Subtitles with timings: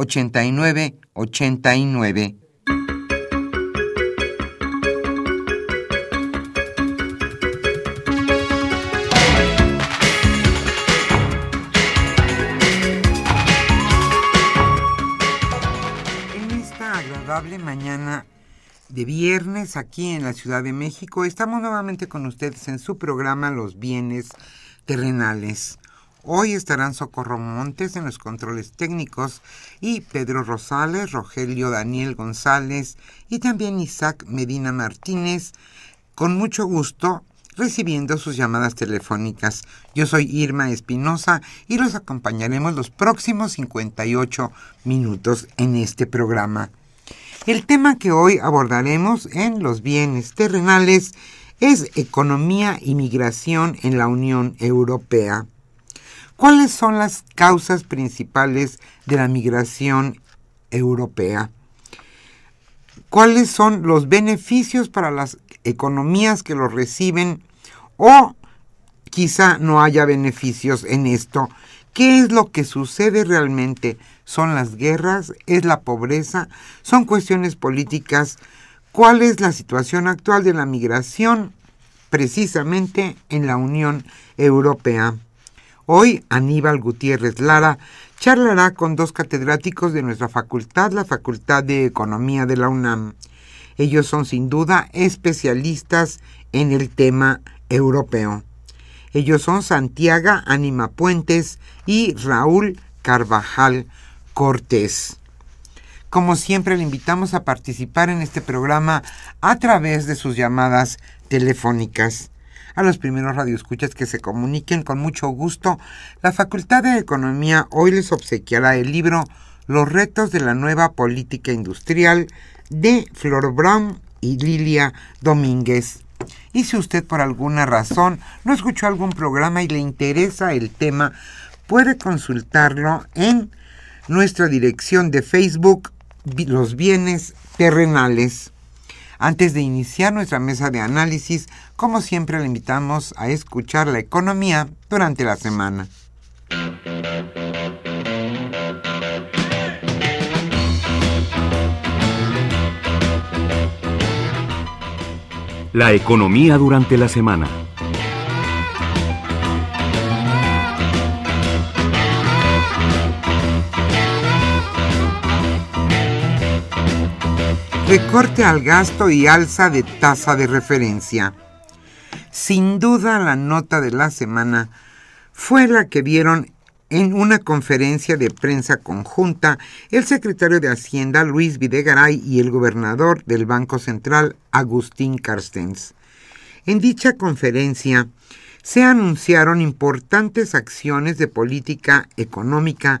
[0.00, 2.36] 89 89.
[16.32, 18.24] En esta agradable mañana
[18.88, 23.50] de viernes aquí en la Ciudad de México estamos nuevamente con ustedes en su programa
[23.50, 24.28] Los bienes
[24.84, 25.80] terrenales.
[26.30, 29.40] Hoy estarán Socorro Montes en los controles técnicos
[29.80, 32.98] y Pedro Rosales, Rogelio Daniel González
[33.30, 35.52] y también Isaac Medina Martínez,
[36.14, 37.24] con mucho gusto
[37.56, 39.62] recibiendo sus llamadas telefónicas.
[39.94, 44.52] Yo soy Irma Espinosa y los acompañaremos los próximos 58
[44.84, 46.68] minutos en este programa.
[47.46, 51.14] El tema que hoy abordaremos en los bienes terrenales
[51.60, 55.46] es economía y migración en la Unión Europea.
[56.38, 60.22] ¿Cuáles son las causas principales de la migración
[60.70, 61.50] europea?
[63.10, 67.42] ¿Cuáles son los beneficios para las economías que lo reciben?
[67.96, 68.36] O
[69.10, 71.48] quizá no haya beneficios en esto.
[71.92, 73.98] ¿Qué es lo que sucede realmente?
[74.24, 75.32] ¿Son las guerras?
[75.46, 76.48] ¿Es la pobreza?
[76.82, 78.38] ¿Son cuestiones políticas?
[78.92, 81.52] ¿Cuál es la situación actual de la migración
[82.10, 84.04] precisamente en la Unión
[84.36, 85.16] Europea?
[85.90, 87.78] Hoy Aníbal Gutiérrez Lara
[88.20, 93.14] charlará con dos catedráticos de nuestra facultad, la Facultad de Economía de la UNAM.
[93.78, 96.20] Ellos son sin duda especialistas
[96.52, 97.40] en el tema
[97.70, 98.42] europeo.
[99.14, 103.86] Ellos son Santiago Anima Puentes y Raúl Carvajal
[104.34, 105.16] Cortés.
[106.10, 109.02] Como siempre, le invitamos a participar en este programa
[109.40, 112.30] a través de sus llamadas telefónicas
[112.78, 115.80] a los primeros radioescuchas que se comuniquen con mucho gusto.
[116.22, 119.24] La Facultad de Economía hoy les obsequiará el libro
[119.66, 122.28] Los retos de la nueva política industrial
[122.70, 126.04] de Flor Brown y Lilia Domínguez.
[126.52, 131.10] Y si usted por alguna razón no escuchó algún programa y le interesa el tema,
[131.66, 133.50] puede consultarlo en
[134.06, 135.90] nuestra dirección de Facebook
[136.46, 138.52] Los Bienes Terrenales.
[139.20, 144.68] Antes de iniciar nuestra mesa de análisis, como siempre le invitamos a escuchar la economía
[144.88, 145.88] durante la semana.
[155.72, 157.48] La economía durante la semana.
[167.88, 171.32] Recorte al gasto y alza de tasa de referencia.
[172.30, 174.68] Sin duda la nota de la semana
[175.32, 176.52] fue la que vieron
[176.90, 179.58] en una conferencia de prensa conjunta
[179.90, 185.94] el secretario de Hacienda Luis Videgaray y el gobernador del Banco Central Agustín Carstens.
[186.66, 188.06] En dicha conferencia
[188.62, 193.00] se anunciaron importantes acciones de política económica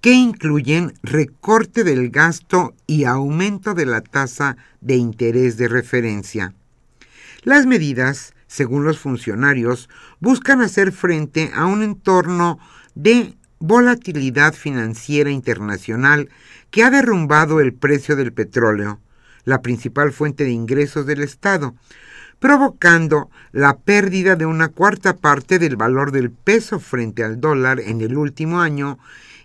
[0.00, 6.54] que incluyen recorte del gasto y aumento de la tasa de interés de referencia.
[7.42, 9.88] Las medidas, según los funcionarios,
[10.20, 12.58] buscan hacer frente a un entorno
[12.94, 16.28] de volatilidad financiera internacional
[16.70, 19.00] que ha derrumbado el precio del petróleo,
[19.44, 21.74] la principal fuente de ingresos del Estado,
[22.38, 28.00] provocando la pérdida de una cuarta parte del valor del peso frente al dólar en
[28.00, 28.98] el último año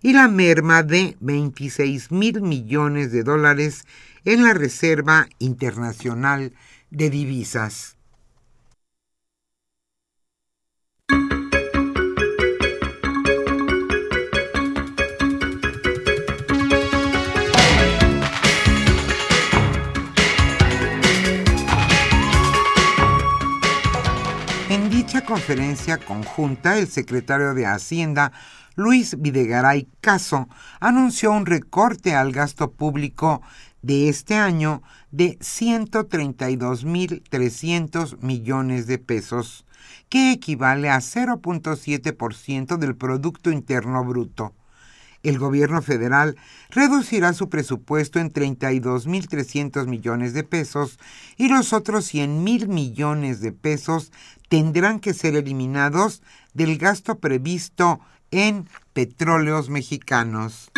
[0.04, 3.86] y la merma de 26 mil millones de dólares
[4.26, 6.54] en la Reserva Internacional
[6.92, 7.96] de Divisas.
[24.70, 28.34] En dicha conferencia conjunta, el secretario de Hacienda,
[28.76, 30.50] Luis Videgaray Caso,
[30.80, 33.44] anunció un recorte al gasto público
[33.84, 34.82] de este año
[35.12, 39.66] de 132.300 millones de pesos,
[40.10, 44.56] que equivale a 0.7% del Producto Interno Bruto.
[45.22, 46.38] El gobierno federal
[46.70, 51.00] reducirá su presupuesto en 32.300 millones de pesos
[51.38, 54.12] y los otros 100.000 millones de pesos
[54.50, 56.22] tendrán que ser eliminados
[56.54, 58.02] del gasto previsto
[58.34, 60.72] en petróleos mexicanos.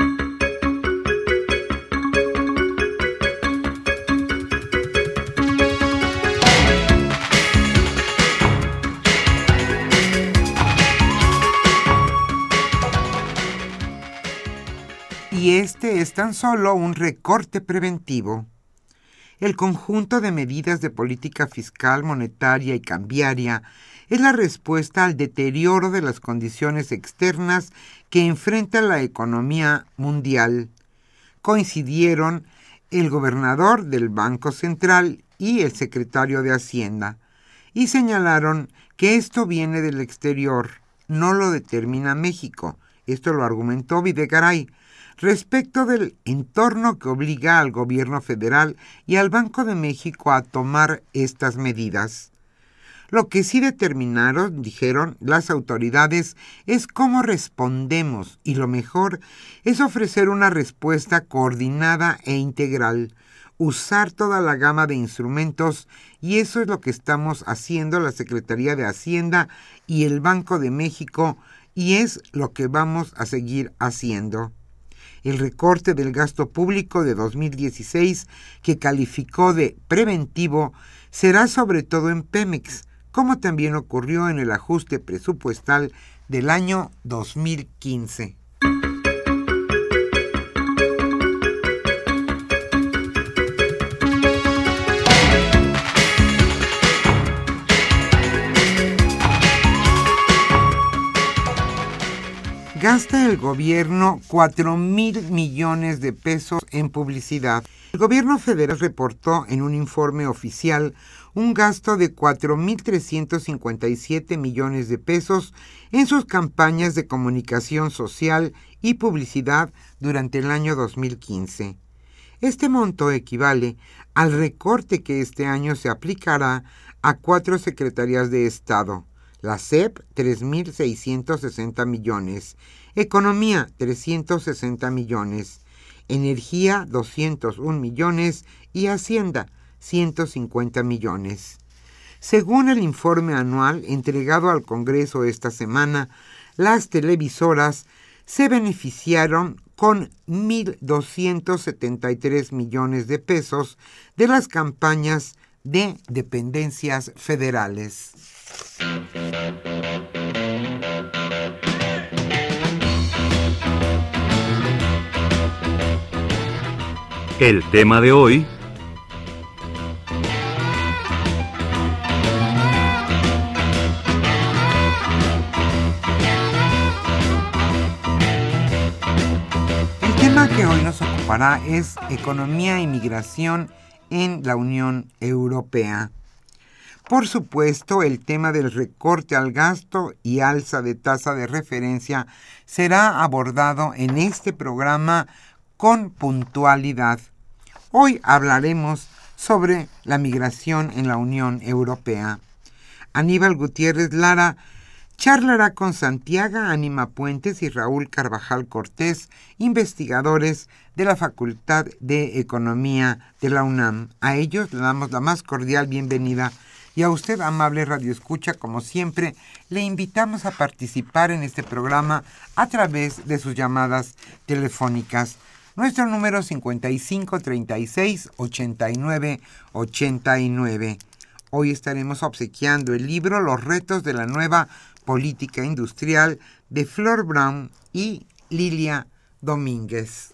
[15.31, 18.45] Y este es tan solo un recorte preventivo.
[19.39, 23.63] El conjunto de medidas de política fiscal, monetaria y cambiaria
[24.09, 27.71] es la respuesta al deterioro de las condiciones externas
[28.09, 30.69] que enfrenta la economía mundial.
[31.41, 32.45] Coincidieron
[32.91, 37.17] el gobernador del Banco Central y el secretario de Hacienda,
[37.73, 40.69] y señalaron que esto viene del exterior,
[41.07, 42.77] no lo determina México.
[43.05, 44.67] Esto lo argumentó Videgaray,
[45.17, 51.03] respecto del entorno que obliga al gobierno federal y al Banco de México a tomar
[51.13, 52.31] estas medidas.
[53.15, 56.35] Lo que sí determinaron, dijeron las autoridades,
[56.65, 59.21] es cómo respondemos y lo mejor
[59.63, 63.15] es ofrecer una respuesta coordinada e integral,
[63.57, 65.87] usar toda la gama de instrumentos
[66.19, 69.47] y eso es lo que estamos haciendo la Secretaría de Hacienda
[69.87, 71.37] y el Banco de México
[71.73, 74.51] y es lo que vamos a seguir haciendo.
[75.23, 78.27] El recorte del gasto público de 2016,
[78.61, 80.73] que calificó de preventivo,
[81.11, 82.83] será sobre todo en Pemex,
[83.15, 85.93] como también ocurrió en el ajuste presupuestal
[86.27, 88.35] del año 2015.
[102.81, 107.63] Gasta el gobierno 4 mil millones de pesos en publicidad.
[107.93, 110.93] El gobierno federal reportó en un informe oficial
[111.35, 115.53] un gasto de 4.357 millones de pesos
[115.91, 121.77] en sus campañas de comunicación social y publicidad durante el año 2015.
[122.39, 123.75] Este monto equivale
[124.13, 126.63] al recorte que este año se aplicará
[127.01, 129.05] a cuatro secretarías de Estado,
[129.41, 132.55] la CEP 3.660 millones,
[132.95, 135.59] Economía 360 millones,
[136.07, 139.47] Energía 201 millones y Hacienda
[139.85, 141.57] 150 millones.
[142.19, 146.09] Según el informe anual entregado al Congreso esta semana,
[146.57, 147.85] las televisoras
[148.25, 153.77] se beneficiaron con 1.273 millones de pesos
[154.17, 158.13] de las campañas de dependencias federales.
[167.39, 168.47] El tema de hoy...
[180.35, 183.71] tema que hoy nos ocupará es economía e migración
[184.09, 186.11] en la Unión Europea.
[187.07, 192.27] Por supuesto, el tema del recorte al gasto y alza de tasa de referencia
[192.65, 195.27] será abordado en este programa
[195.77, 197.21] con puntualidad.
[197.91, 202.39] Hoy hablaremos sobre la migración en la Unión Europea.
[203.13, 204.57] Aníbal Gutiérrez Lara
[205.17, 213.33] charlará con Santiago Anima Puentes y Raúl Carvajal Cortés, investigadores de la Facultad de Economía
[213.41, 214.09] de la UNAM.
[214.21, 216.51] A ellos le damos la más cordial bienvenida
[216.95, 219.35] y a usted, amable Radio Escucha, como siempre,
[219.69, 222.23] le invitamos a participar en este programa
[222.55, 225.37] a través de sus llamadas telefónicas
[225.77, 229.41] Nuestro número 5536 89
[229.73, 230.97] 89.
[231.49, 234.69] Hoy estaremos obsequiando el libro Los retos de la nueva
[235.05, 239.07] política industrial de Flor Brown y Lilia
[239.41, 240.33] Domínguez.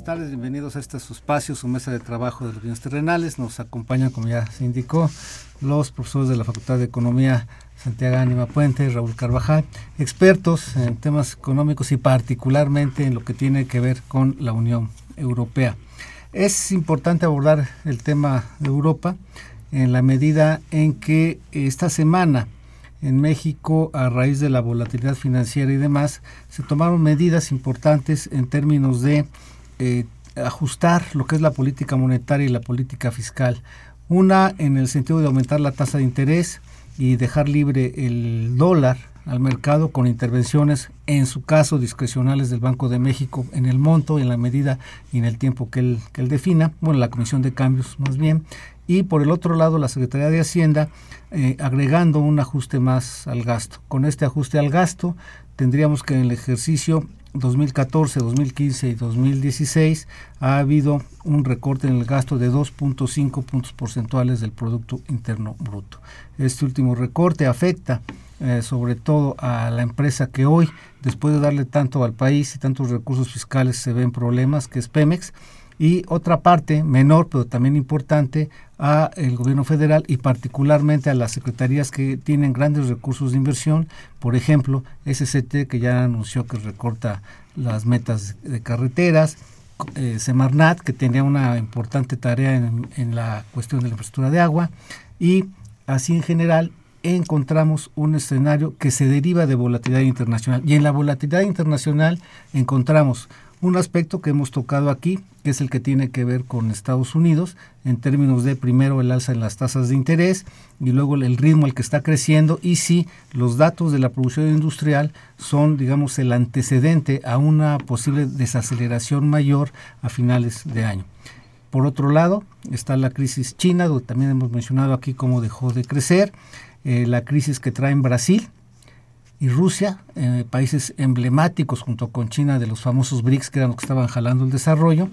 [0.00, 3.38] Buenas tardes, bienvenidos a este su espacio, su mesa de trabajo de los bienes terrenales.
[3.38, 5.10] Nos acompañan, como ya se indicó,
[5.60, 9.62] los profesores de la Facultad de Economía Santiago Ánima Puente, Raúl Carvajal,
[9.98, 14.88] expertos en temas económicos y particularmente en lo que tiene que ver con la Unión
[15.18, 15.76] Europea.
[16.32, 19.16] Es importante abordar el tema de Europa
[19.70, 22.48] en la medida en que esta semana
[23.02, 28.46] en México, a raíz de la volatilidad financiera y demás, se tomaron medidas importantes en
[28.46, 29.26] términos de
[29.80, 30.04] eh,
[30.36, 33.62] ajustar lo que es la política monetaria y la política fiscal.
[34.08, 36.60] Una en el sentido de aumentar la tasa de interés
[36.98, 42.88] y dejar libre el dólar al mercado con intervenciones, en su caso, discrecionales del Banco
[42.88, 44.78] de México en el monto, en la medida
[45.12, 48.44] y en el tiempo que él, que defina, bueno, la Comisión de Cambios más bien,
[48.86, 50.88] y por el otro lado la Secretaría de Hacienda
[51.30, 53.80] eh, agregando un ajuste más al gasto.
[53.88, 55.16] Con este ajuste al gasto
[55.54, 60.08] tendríamos que en el ejercicio 2014, 2015 y 2016
[60.40, 66.00] ha habido un recorte en el gasto de 2.5 puntos porcentuales del Producto Interno Bruto.
[66.38, 68.02] Este último recorte afecta
[68.40, 70.70] eh, sobre todo a la empresa que hoy,
[71.02, 74.88] después de darle tanto al país y tantos recursos fiscales, se ven problemas, que es
[74.88, 75.34] Pemex,
[75.80, 81.32] y otra parte menor pero también importante a el gobierno federal y particularmente a las
[81.32, 87.22] secretarías que tienen grandes recursos de inversión, por ejemplo, SCT que ya anunció que recorta
[87.56, 89.38] las metas de carreteras,
[89.94, 94.40] eh, Semarnat que tenía una importante tarea en, en la cuestión de la infraestructura de
[94.40, 94.68] agua.
[95.18, 95.46] Y
[95.86, 96.72] así en general
[97.02, 100.60] encontramos un escenario que se deriva de volatilidad internacional.
[100.66, 102.20] Y en la volatilidad internacional
[102.52, 103.30] encontramos
[103.62, 107.14] un aspecto que hemos tocado aquí, que es el que tiene que ver con Estados
[107.14, 110.46] Unidos, en términos de primero el alza en las tasas de interés
[110.80, 114.48] y luego el ritmo al que está creciendo y si los datos de la producción
[114.48, 121.04] industrial son, digamos, el antecedente a una posible desaceleración mayor a finales de año.
[121.70, 125.84] Por otro lado, está la crisis china, donde también hemos mencionado aquí cómo dejó de
[125.84, 126.32] crecer,
[126.84, 128.48] eh, la crisis que trae en Brasil,
[129.40, 133.76] y Rusia, eh, países emblemáticos junto con China de los famosos BRICS que eran los
[133.76, 135.08] que estaban jalando el desarrollo,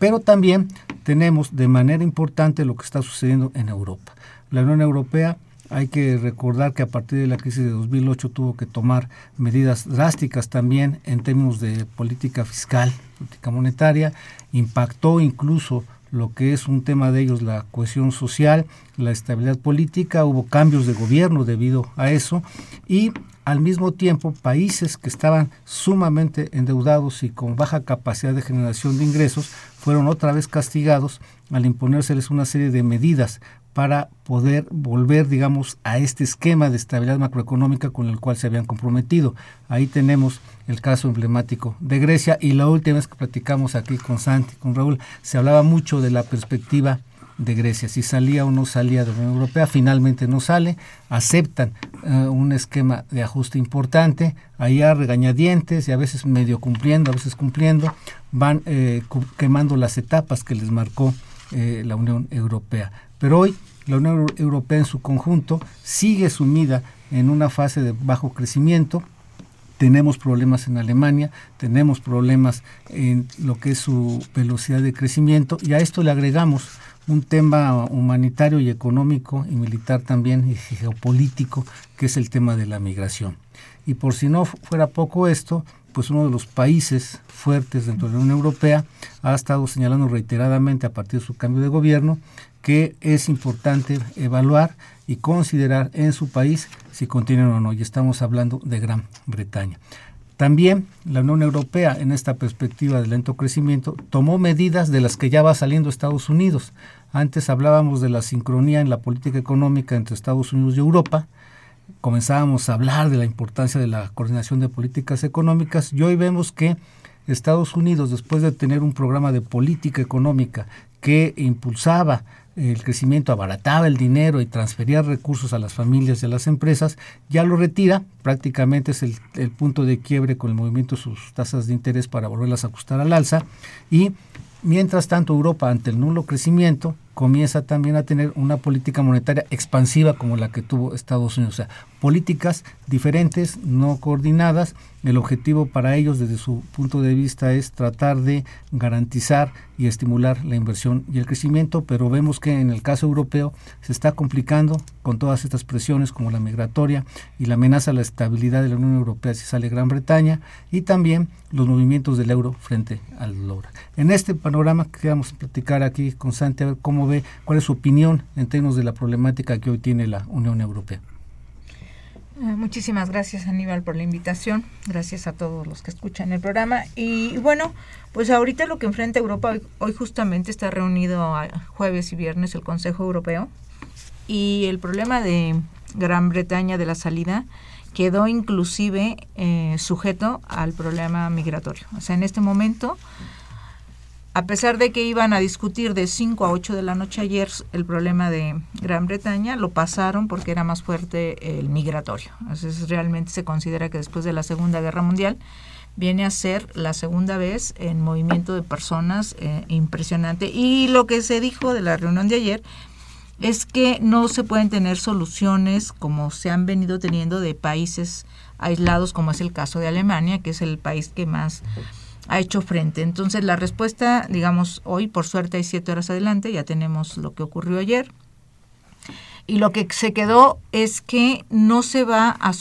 [0.00, 0.68] pero también
[1.04, 4.14] tenemos de manera importante lo que está sucediendo en Europa.
[4.50, 5.36] La Unión Europea
[5.70, 9.86] hay que recordar que a partir de la crisis de 2008 tuvo que tomar medidas
[9.88, 14.12] drásticas también en términos de política fiscal, política monetaria,
[14.52, 18.64] impactó incluso lo que es un tema de ellos, la cohesión social,
[18.96, 22.42] la estabilidad política, hubo cambios de gobierno debido a eso.
[22.88, 23.12] Y
[23.48, 29.04] al mismo tiempo países que estaban sumamente endeudados y con baja capacidad de generación de
[29.04, 33.40] ingresos fueron otra vez castigados al imponérseles una serie de medidas
[33.72, 38.66] para poder volver, digamos, a este esquema de estabilidad macroeconómica con el cual se habían
[38.66, 39.34] comprometido.
[39.70, 44.18] Ahí tenemos el caso emblemático de Grecia y la última vez que platicamos aquí con
[44.18, 47.00] Santi, con Raúl, se hablaba mucho de la perspectiva
[47.38, 50.76] de Grecia, si salía o no salía de la Unión Europea, finalmente no sale,
[51.08, 57.12] aceptan eh, un esquema de ajuste importante, ahí a regañadientes y a veces medio cumpliendo,
[57.12, 57.94] a veces cumpliendo,
[58.32, 59.02] van eh,
[59.36, 61.14] quemando las etapas que les marcó
[61.52, 62.90] eh, la Unión Europea.
[63.18, 68.34] Pero hoy la Unión Europea en su conjunto sigue sumida en una fase de bajo
[68.34, 69.02] crecimiento.
[69.78, 75.72] Tenemos problemas en Alemania, tenemos problemas en lo que es su velocidad de crecimiento y
[75.72, 76.68] a esto le agregamos
[77.08, 82.66] un tema humanitario y económico y militar también y geopolítico que es el tema de
[82.66, 83.36] la migración.
[83.86, 88.14] Y por si no fuera poco esto, pues uno de los países fuertes dentro de
[88.14, 88.84] la Unión Europea
[89.22, 92.18] ha estado señalando reiteradamente a partir de su cambio de gobierno
[92.62, 97.72] que es importante evaluar y considerar en su país si contienen o no.
[97.72, 99.78] Y estamos hablando de Gran Bretaña.
[100.38, 105.30] También la Unión Europea, en esta perspectiva de lento crecimiento, tomó medidas de las que
[105.30, 106.72] ya va saliendo Estados Unidos.
[107.12, 111.26] Antes hablábamos de la sincronía en la política económica entre Estados Unidos y Europa.
[112.00, 116.52] Comenzábamos a hablar de la importancia de la coordinación de políticas económicas y hoy vemos
[116.52, 116.76] que
[117.26, 120.66] Estados Unidos, después de tener un programa de política económica
[121.00, 122.24] que impulsaba
[122.58, 126.98] el crecimiento abarataba el dinero y transfería recursos a las familias y a las empresas,
[127.28, 131.68] ya lo retira, prácticamente es el, punto de quiebre con el movimiento de sus tasas
[131.68, 133.44] de interés para volverlas a ajustar al alza
[133.90, 134.12] y
[134.62, 140.14] mientras tanto Europa ante el nulo crecimiento comienza también a tener una política monetaria expansiva
[140.14, 141.54] como la que tuvo Estados Unidos.
[141.54, 141.68] O sea,
[142.00, 144.76] políticas diferentes, no coordinadas.
[145.04, 150.44] El objetivo para ellos desde su punto de vista es tratar de garantizar y estimular
[150.44, 154.80] la inversión y el crecimiento, pero vemos que en el caso europeo se está complicando
[155.02, 157.04] con todas estas presiones como la migratoria
[157.38, 160.40] y la amenaza a la estabilidad de la Unión Europea si sale Gran Bretaña
[160.72, 163.72] y también los movimientos del euro frente al dólar.
[163.96, 167.72] En este panorama queremos platicar aquí con Santi a ver cómo ve, cuál es su
[167.72, 171.00] opinión en términos de la problemática que hoy tiene la Unión Europea.
[172.40, 176.84] Eh, muchísimas gracias Aníbal por la invitación, gracias a todos los que escuchan el programa.
[176.94, 177.74] Y bueno,
[178.12, 181.34] pues ahorita lo que enfrenta Europa hoy, justamente está reunido
[181.70, 183.48] jueves y viernes el Consejo Europeo.
[184.28, 185.60] Y el problema de
[185.94, 187.44] Gran Bretaña de la salida
[187.92, 191.88] quedó inclusive eh, sujeto al problema migratorio.
[191.96, 192.96] O sea, en este momento
[194.38, 197.50] a pesar de que iban a discutir de 5 a 8 de la noche ayer
[197.72, 202.30] el problema de Gran Bretaña, lo pasaron porque era más fuerte el migratorio.
[202.42, 205.38] Entonces realmente se considera que después de la Segunda Guerra Mundial
[205.96, 210.46] viene a ser la segunda vez en movimiento de personas eh, impresionante.
[210.46, 212.62] Y lo que se dijo de la reunión de ayer
[213.40, 218.24] es que no se pueden tener soluciones como se han venido teniendo de países
[218.56, 221.64] aislados, como es el caso de Alemania, que es el país que más
[222.28, 223.02] ha hecho frente.
[223.02, 227.42] Entonces la respuesta, digamos, hoy por suerte hay siete horas adelante, ya tenemos lo que
[227.42, 228.12] ocurrió ayer.
[229.46, 232.52] Y lo que se quedó es que no se va a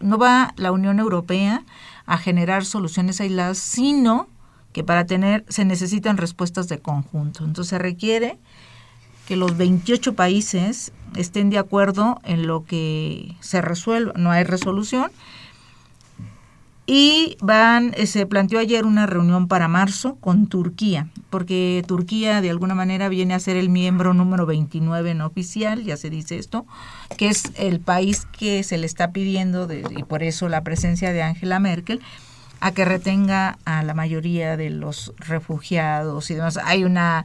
[0.00, 1.64] no va la Unión Europea
[2.04, 4.28] a generar soluciones aisladas, sino
[4.74, 7.44] que para tener se necesitan respuestas de conjunto.
[7.44, 8.38] Entonces se requiere
[9.26, 14.12] que los 28 países estén de acuerdo en lo que se resuelva.
[14.16, 15.10] No hay resolución
[16.86, 22.50] y van, eh, se planteó ayer una reunión para marzo con Turquía, porque Turquía de
[22.50, 26.66] alguna manera viene a ser el miembro número 29 no oficial, ya se dice esto,
[27.16, 31.22] que es el país que se le está pidiendo, y por eso la presencia de
[31.22, 32.00] Angela Merkel,
[32.60, 36.58] a que retenga a la mayoría de los refugiados y demás.
[36.64, 37.24] Hay una,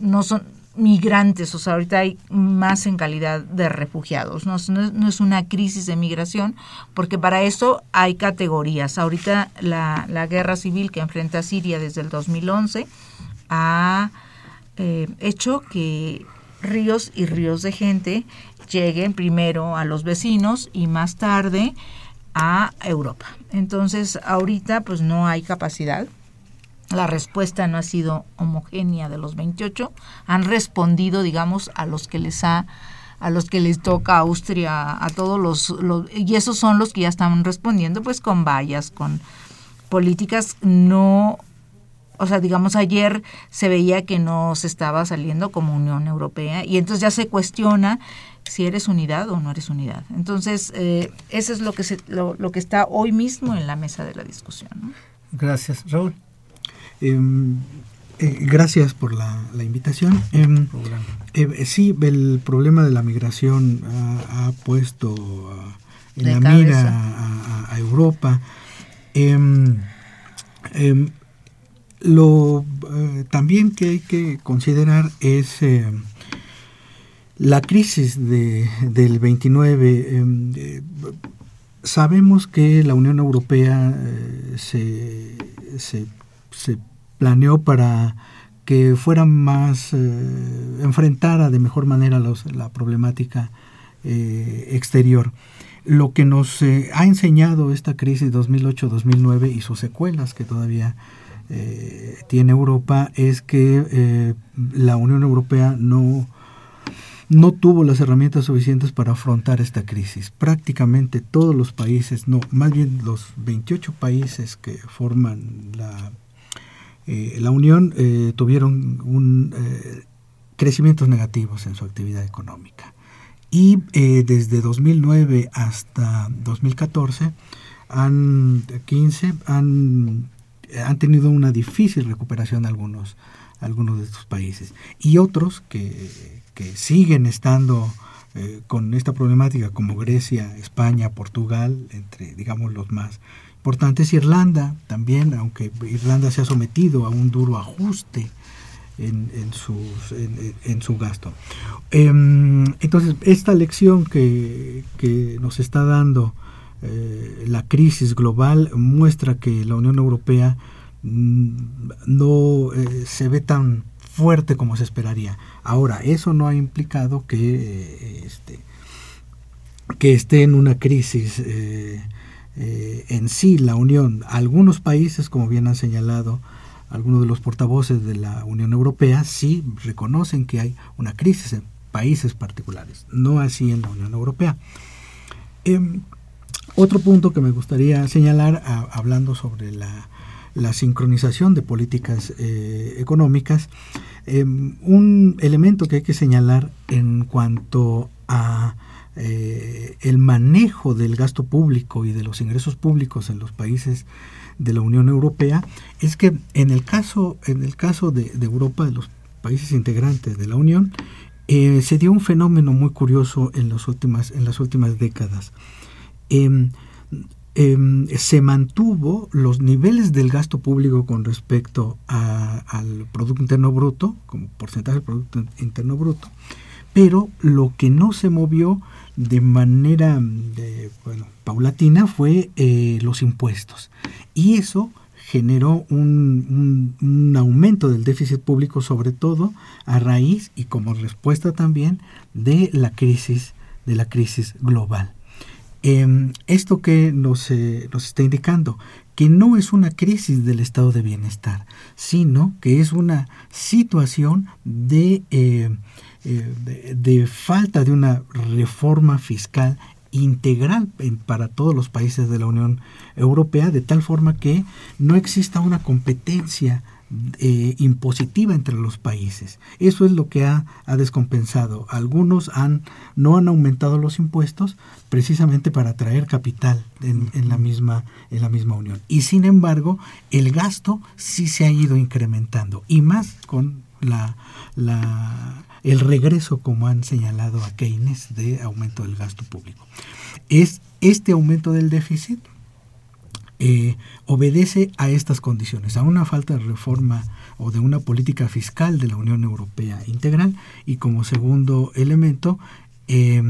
[0.00, 0.42] no son,
[0.78, 5.86] migrantes, o sea, ahorita hay más en calidad de refugiados, no, no, es una crisis
[5.86, 6.54] de migración,
[6.94, 8.96] porque para eso hay categorías.
[8.96, 12.86] Ahorita la, la guerra civil que enfrenta Siria desde el 2011
[13.48, 14.10] ha
[14.76, 16.24] eh, hecho que
[16.62, 18.24] ríos y ríos de gente
[18.70, 21.74] lleguen primero a los vecinos y más tarde
[22.34, 23.26] a Europa.
[23.52, 26.06] Entonces, ahorita pues no hay capacidad
[26.90, 29.92] la respuesta no ha sido homogénea de los 28,
[30.26, 32.66] han respondido, digamos, a los que les ha
[33.20, 35.74] a los que les toca Austria, a todos los,
[36.14, 39.20] y esos son los que ya están respondiendo pues con vallas, con
[39.88, 41.38] políticas no
[42.20, 46.76] o sea, digamos, ayer se veía que no se estaba saliendo como Unión Europea y
[46.76, 48.00] entonces ya se cuestiona
[48.44, 50.02] si eres unidad o no eres unidad.
[50.14, 53.76] Entonces, eh, eso es lo que, se, lo, lo, que está hoy mismo en la
[53.76, 54.94] mesa de la discusión.
[55.30, 56.14] Gracias, Raúl.
[57.00, 57.18] Eh,
[58.20, 60.20] eh, gracias por la, la invitación.
[60.32, 60.66] Em,
[61.34, 65.14] eh, sí, el problema de la migración ha, ha puesto
[66.16, 66.64] en De la cabeza.
[66.64, 68.40] mira a, a- a Europa.
[69.14, 69.76] Em,
[70.74, 71.10] em,
[72.00, 76.02] lo eh, también que hay que considerar es em,
[77.36, 80.16] la crisis de, del 29.
[80.16, 80.82] em, eh,
[81.84, 85.36] sabemos que la Unión Europea eh, se,
[85.78, 86.06] se,
[86.50, 86.78] se
[87.18, 88.16] planeó para
[88.64, 93.50] que fuera más, eh, enfrentara de mejor manera los- la problemática
[94.04, 95.32] eh, exterior.
[95.84, 100.94] Lo que nos eh, ha enseñado esta crisis 2008-2009 y sus secuelas que todavía
[101.50, 104.34] eh, tiene Europa es que
[104.72, 106.26] la Unión Europea no,
[107.28, 110.30] no tuvo las herramientas suficientes para afrontar esta crisis.
[110.30, 116.12] Prácticamente todos los países, no, más bien los 28 países que forman la,
[117.10, 120.04] eh, la Unión eh, tuvieron un, eh,
[120.56, 122.92] crecimientos negativos en su actividad económica.
[123.50, 127.32] Y desde 2009 hasta 2014,
[127.88, 130.28] han, 15, han,
[130.84, 133.16] han tenido una difícil recuperación algunos,
[133.60, 134.74] algunos de estos países.
[134.98, 137.90] Y otros que, que siguen estando
[138.66, 143.18] con esta problemática, como Grecia, España, Portugal, entre, digamos, los más
[143.58, 144.12] importantes.
[144.12, 148.30] Irlanda también, aunque Irlanda se ha sometido a un duro ajuste
[148.98, 150.12] en, en, sus,
[150.64, 151.32] en su gasto.
[151.90, 156.34] Em, entonces, esta lección que, que nos está dando
[156.80, 160.56] eh, la crisis global muestra que la Unión Europea
[161.02, 161.50] mm,
[162.06, 165.38] no eh, se ve tan fuerte como se esperaría.
[165.64, 168.60] Ahora, eso no ha implicado que, eh, este,
[169.98, 171.42] que esté en una crisis
[172.58, 174.24] eh, en sí la Unión.
[174.28, 176.40] Algunos países, como bien han señalado
[176.90, 181.62] algunos de los portavoces de la Unión Europea, sí reconocen que hay una crisis en
[181.92, 184.56] países particulares, no así en la Unión Europea.
[185.64, 186.02] Em,
[186.76, 190.08] otro punto que me gustaría señalar, a- hablando sobre la,
[190.54, 193.68] la sincronización de políticas eh, económicas,
[194.26, 198.76] em, un elemento que hay que señalar en cuanto a
[199.18, 204.06] eh, el manejo del gasto público y de los ingresos públicos en los países
[204.58, 205.64] de la Unión Europea
[206.00, 209.10] es que en el caso en el caso de, Europa de los
[209.42, 210.92] países integrantes de la Unión
[211.48, 215.52] eh, se dio un fenómeno muy curioso en las últimas en las últimas décadas.
[216.30, 216.70] Em,
[217.54, 224.14] em, se mantuvo los niveles del gasto público con respecto a- al Producto Interno Bruto,
[224.26, 226.28] como porcentaje del Producto Interno Bruto,
[226.92, 228.80] pero lo que no se movió
[229.18, 233.90] de manera de, bueno, paulatina fue eh, los impuestos.
[234.32, 234.92] Y eso
[235.26, 239.52] generó un, un- aumento del déficit público, sobre todo
[239.86, 242.00] a raíz y como respuesta también
[242.32, 243.54] de la crisis,
[243.86, 245.12] de la crisis global.
[245.82, 248.78] Em, esto que nos, eh, nos está indicando
[249.16, 255.22] que no es una crisis del estado de bienestar, sino que es una situación de,
[255.32, 255.70] eh,
[256.64, 258.22] de, de falta de una
[258.54, 259.78] reforma fiscal
[260.10, 262.80] integral en- para todos los países de la Unión
[263.16, 264.64] Europea, de tal forma que
[264.98, 266.82] no exista una competencia
[267.38, 269.58] eh, impositiva entre los países.
[269.78, 271.86] Eso es lo que ha, ha descompensado.
[271.88, 272.82] Algunos han,
[273.16, 274.76] no han aumentado los impuestos
[275.08, 279.00] precisamente para atraer capital en, en la misma, en la misma unión.
[279.08, 279.98] Y sin embargo,
[280.30, 282.82] el gasto sí se ha ido incrementando.
[282.88, 284.36] Y más con la,
[284.76, 289.86] la, el regreso, como han señalado a Keynes, de aumento del gasto público.
[290.48, 292.40] Es este aumento del déficit
[293.58, 293.96] eh,
[294.26, 297.24] obedece a estas condiciones, a una falta de reforma
[297.56, 300.54] o de una política fiscal de la Unión Europea integral
[300.86, 302.58] y como segundo elemento
[303.08, 303.42] eh,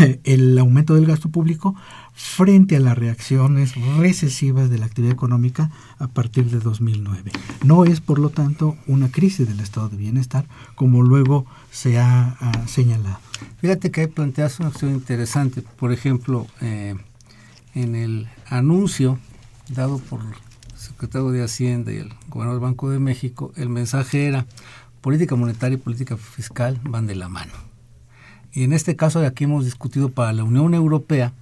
[0.24, 1.74] el aumento del gasto público
[2.12, 7.32] frente a las reacciones recesivas de la actividad económica a partir de 2009.
[7.64, 12.36] No es, por lo tanto, una crisis del estado de bienestar como luego se ha,
[12.66, 13.18] señalado.
[13.60, 15.62] Fíjate que ahí planteas una cuestión interesante.
[15.62, 16.94] Por ejemplo, eh,
[17.74, 19.18] en el anuncio
[19.68, 20.34] dado por el
[20.76, 24.46] secretario de Hacienda y el gobernador del Banco de México, el mensaje era
[25.00, 27.69] política monetaria y política fiscal van de la mano.
[28.52, 31.32] Y en este caso de aquí hemos discutido para la Unión Europea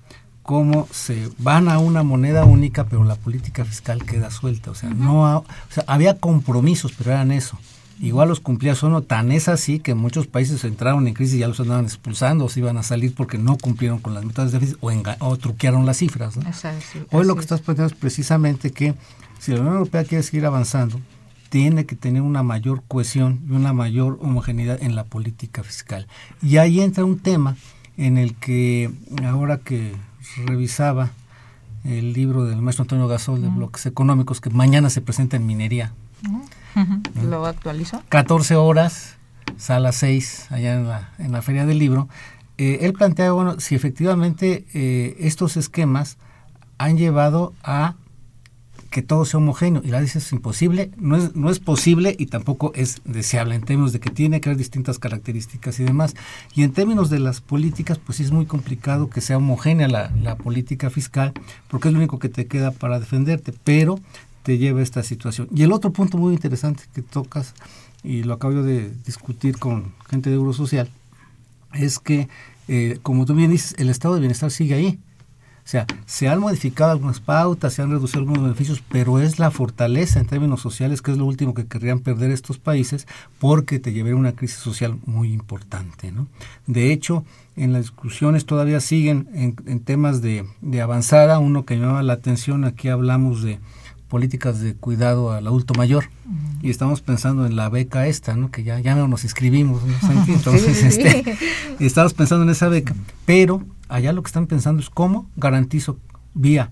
[0.42, 4.70] cómo se van a una moneda única, pero la política fiscal queda suelta.
[4.70, 7.58] O sea, no o sea, había compromisos, pero eran eso.
[8.00, 11.48] Igual los cumplía solo, tan es así que muchos países entraron en crisis y ya
[11.48, 14.60] los andaban expulsando o se iban a salir porque no cumplieron con las metas de
[14.60, 14.78] déficit
[15.18, 16.38] o, truquearon las cifras.
[17.10, 18.94] Hoy lo que estás planteando es precisamente que
[19.40, 21.00] si la Unión Europea quiere seguir avanzando,
[21.48, 26.06] tiene que tener una mayor cohesión y una mayor homogeneidad en la política fiscal.
[26.42, 27.56] Y ahí entra un tema
[27.96, 28.90] en el que
[29.24, 29.94] ahora que
[30.46, 31.10] revisaba
[31.84, 35.92] el libro del maestro Antonio Gasol de bloques económicos que mañana se presenta en minería.
[37.22, 38.02] ¿Lo actualizó?
[38.08, 39.16] 14 horas,
[39.56, 42.08] sala 6, allá en la, en la Feria del Libro.
[42.58, 46.18] Eh, él plantea, bueno, si efectivamente eh, estos esquemas
[46.76, 47.94] han llevado a
[48.90, 49.82] que todo sea homogéneo.
[49.84, 53.62] Y la dice es imposible, no es, no es posible y tampoco es deseable en
[53.62, 56.14] términos de que tiene que haber distintas características y demás.
[56.54, 60.36] Y en términos de las políticas, pues es muy complicado que sea homogénea la, la
[60.36, 61.32] política fiscal,
[61.68, 64.00] porque es lo único que te queda para defenderte, pero
[64.42, 65.48] te lleva a esta situación.
[65.54, 67.54] Y el otro punto muy interesante que tocas,
[68.02, 70.88] y lo acabo de discutir con gente de Eurosocial,
[71.74, 72.28] es que,
[72.68, 74.98] eh, como tú bien dices, el estado de bienestar sigue ahí.
[75.68, 79.50] O sea, se han modificado algunas pautas, se han reducido algunos beneficios, pero es la
[79.50, 83.06] fortaleza en términos sociales que es lo último que querrían perder estos países
[83.38, 86.10] porque te llevaría a una crisis social muy importante.
[86.10, 86.26] ¿no?
[86.66, 87.22] De hecho,
[87.54, 91.38] en las discusiones todavía siguen en, temas de, de avanzada.
[91.38, 93.58] Uno que llamaba la atención, aquí hablamos de
[94.08, 96.06] políticas de cuidado al adulto mayor
[96.62, 98.50] y estamos pensando en la beca esta, ¿no?
[98.50, 99.82] que ya, ya no nos inscribimos,
[100.28, 101.36] entonces este,
[101.78, 102.94] estamos pensando en esa beca,
[103.26, 105.98] pero allá lo que están pensando es cómo garantizo
[106.34, 106.70] vía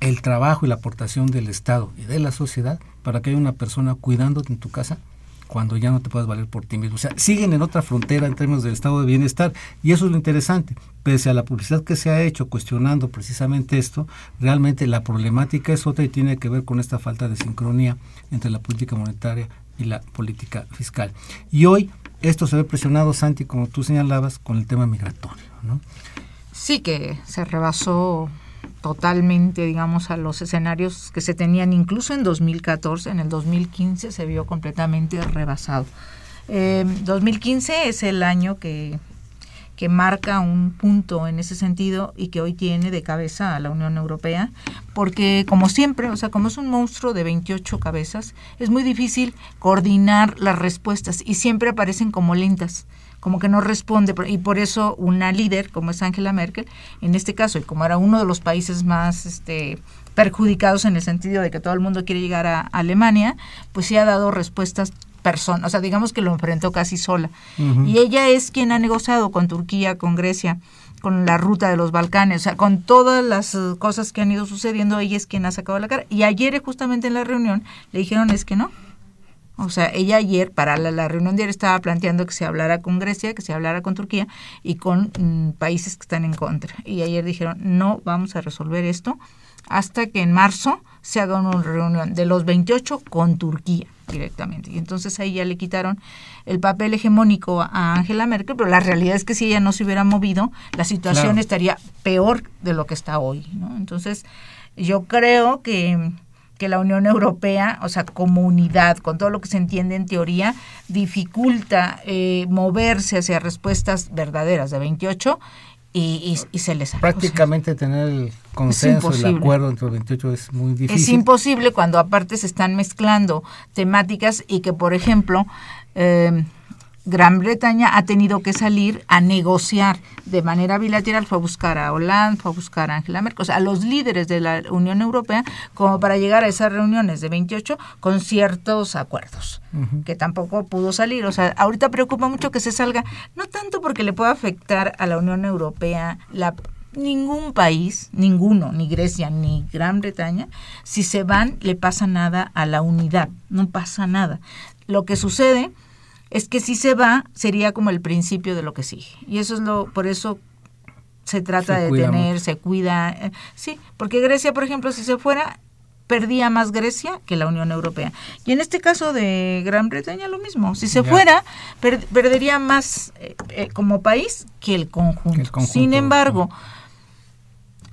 [0.00, 3.52] el trabajo y la aportación del Estado y de la sociedad para que haya una
[3.52, 4.98] persona cuidándote en tu casa
[5.46, 6.94] cuando ya no te puedas valer por ti mismo.
[6.94, 10.12] O sea, siguen en otra frontera en términos del estado de bienestar y eso es
[10.12, 10.76] lo interesante.
[11.02, 14.06] Pese a la publicidad que se ha hecho cuestionando precisamente esto,
[14.38, 17.96] realmente la problemática es otra y tiene que ver con esta falta de sincronía
[18.30, 21.12] entre la política monetaria y la política fiscal.
[21.50, 21.90] Y hoy
[22.22, 25.44] esto se ve presionado, Santi, como tú señalabas, con el tema migratorio.
[25.62, 25.80] ¿no?
[26.60, 28.28] Sí, que se rebasó
[28.82, 34.26] totalmente, digamos, a los escenarios que se tenían incluso en 2014, en el 2015 se
[34.26, 35.86] vio completamente rebasado.
[36.48, 38.98] 2015 eh, es el año que,
[39.74, 43.70] que marca un punto en ese sentido y que hoy tiene de cabeza a la
[43.70, 44.50] Unión Europea,
[44.92, 49.34] porque como siempre, o sea, como es un monstruo de 28 cabezas, es muy difícil
[49.58, 52.86] coordinar las respuestas y siempre aparecen como lentas
[53.20, 56.66] como que no responde, y por eso una líder como es Angela Merkel,
[57.02, 59.78] en este caso, y como era uno de los países más este,
[60.14, 63.36] perjudicados en el sentido de que todo el mundo quiere llegar a Alemania,
[63.72, 67.30] pues sí ha dado respuestas personas, o sea, digamos que lo enfrentó casi sola.
[67.58, 70.58] Y ella es quien ha negociado con Turquía, con Grecia,
[71.00, 74.46] con la ruta de los Balcanes, o sea, con todas las cosas que han ido
[74.46, 76.04] sucediendo, ella es quien ha sacado la cara.
[76.08, 78.70] Y ayer justamente en la reunión le dijeron es que no,
[79.60, 82.98] o sea, ella ayer, para la, reunión de ayer, estaba planteando que se hablara con
[82.98, 84.26] Grecia, que se hablara con Turquía
[84.62, 86.74] y con mm, países que están en contra.
[86.84, 89.18] Y ayer dijeron, no vamos a resolver esto
[89.68, 94.70] hasta que en marzo se haga una reunión de los 28 con Turquía directamente.
[94.70, 96.00] Y entonces ahí ya le quitaron
[96.46, 99.84] el papel hegemónico a Angela Merkel, pero la realidad es que si ella no se
[99.84, 103.46] hubiera movido, la situación estaría peor de lo que está hoy.
[103.52, 103.76] ¿no?
[103.76, 104.24] Entonces,
[104.76, 106.12] yo creo que
[106.60, 110.04] que la Unión Europea, o sea, como unidad, con todo lo que se entiende en
[110.04, 110.54] teoría,
[110.88, 115.40] dificulta eh, moverse hacia respuestas verdaderas de 28
[115.94, 120.74] y, y, se les Prácticamente tener el consenso, el acuerdo entre los 28 es muy
[120.74, 121.02] difícil.
[121.02, 123.42] Es imposible cuando aparte se están mezclando
[123.72, 125.46] temáticas y que, por ejemplo,
[125.94, 126.44] eh,
[127.10, 131.92] Gran Bretaña ha tenido que salir a negociar de manera bilateral, fue a buscar a
[131.92, 135.02] Hollande, fue a buscar a Angela Merkel, o sea, a los líderes de la Unión
[135.02, 135.44] Europea,
[135.74, 139.60] como para llegar a esas reuniones de 28 con ciertos acuerdos,
[140.04, 141.26] que tampoco pudo salir.
[141.26, 145.06] O sea, ahorita preocupa mucho que se salga, no tanto porque le pueda afectar a
[145.06, 146.54] la Unión Europea la
[146.92, 150.48] ningún país, ninguno, ni Grecia, ni Gran Bretaña,
[150.84, 154.40] si se van, le pasa nada a la unidad, no pasa nada.
[154.86, 155.70] Lo que sucede
[156.30, 159.08] es que si se va sería como el principio de lo que sigue.
[159.26, 160.38] Y eso es lo, por eso
[161.24, 163.10] se trata de tener, se cuida.
[163.10, 165.60] Eh, sí, porque Grecia, por ejemplo, si se fuera,
[166.06, 168.12] perdía más Grecia que la Unión Europea.
[168.44, 170.74] Y en este caso de Gran Bretaña lo mismo.
[170.74, 171.44] Si se fuera,
[171.80, 175.60] perdería más eh, eh, como país que el conjunto.
[175.60, 176.50] Sin embargo,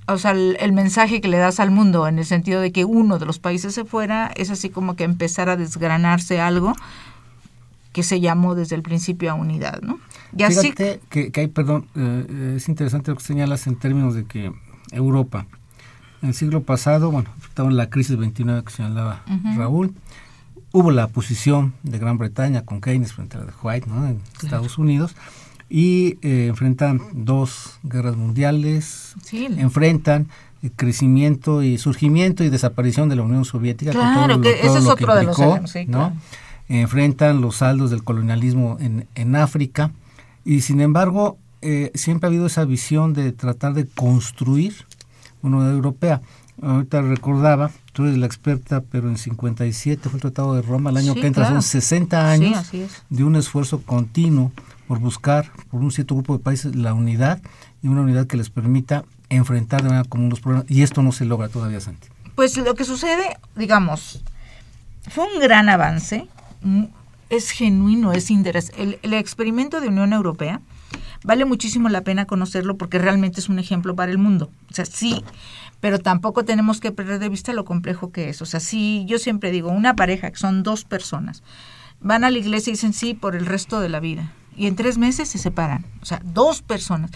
[0.08, 3.18] o sea, el, mensaje que le das al mundo en el sentido de que uno
[3.18, 6.74] de los países se fuera es así como que empezar a desgranarse algo
[7.92, 9.98] que se llamó desde el principio a unidad, ¿no?
[10.36, 14.24] Y Fíjate que, que, hay, perdón, eh, es interesante lo que señalas en términos de
[14.24, 14.52] que
[14.92, 15.46] Europa.
[16.22, 19.22] En el siglo pasado, bueno, estaba en la crisis 29 que señalaba
[19.56, 19.94] Raúl,
[20.72, 24.06] hubo la posición de Gran Bretaña con Keynes frente a la de White ¿no?
[24.06, 25.14] en Estados Unidos
[25.70, 30.28] y eh, enfrentan dos guerras mundiales, enfrentan
[30.62, 33.92] el crecimiento y surgimiento y desaparición de la Unión Soviética.
[33.92, 35.38] Claro, que ese es otro de los
[35.86, 36.12] ¿no?
[36.68, 39.90] Enfrentan los saldos del colonialismo en, en África
[40.44, 44.74] y sin embargo eh, siempre ha habido esa visión de tratar de construir
[45.42, 46.20] una unidad europea.
[46.60, 50.96] Ahorita recordaba, tú eres la experta, pero en 57 fue el Tratado de Roma, el
[50.96, 52.70] año que entra son 60 años
[53.08, 54.52] de un esfuerzo continuo
[54.88, 57.40] por buscar por un cierto grupo de países la unidad
[57.82, 60.68] y una unidad que les permita enfrentar de manera común los problemas.
[60.68, 62.08] Y esto no se logra todavía, Santi.
[62.34, 64.22] Pues lo que sucede, digamos,
[65.10, 66.26] fue un gran avance,
[67.30, 68.72] es genuino, es interés.
[68.76, 70.60] El, el experimento de Unión Europea
[71.24, 74.50] vale muchísimo la pena conocerlo porque realmente es un ejemplo para el mundo.
[74.70, 75.24] O sea, sí,
[75.80, 78.42] pero tampoco tenemos que perder de vista lo complejo que es.
[78.42, 81.42] O sea, sí, yo siempre digo, una pareja que son dos personas,
[82.00, 84.32] van a la iglesia y dicen sí por el resto de la vida.
[84.56, 85.86] Y en tres meses se separan.
[86.02, 87.10] O sea, dos personas.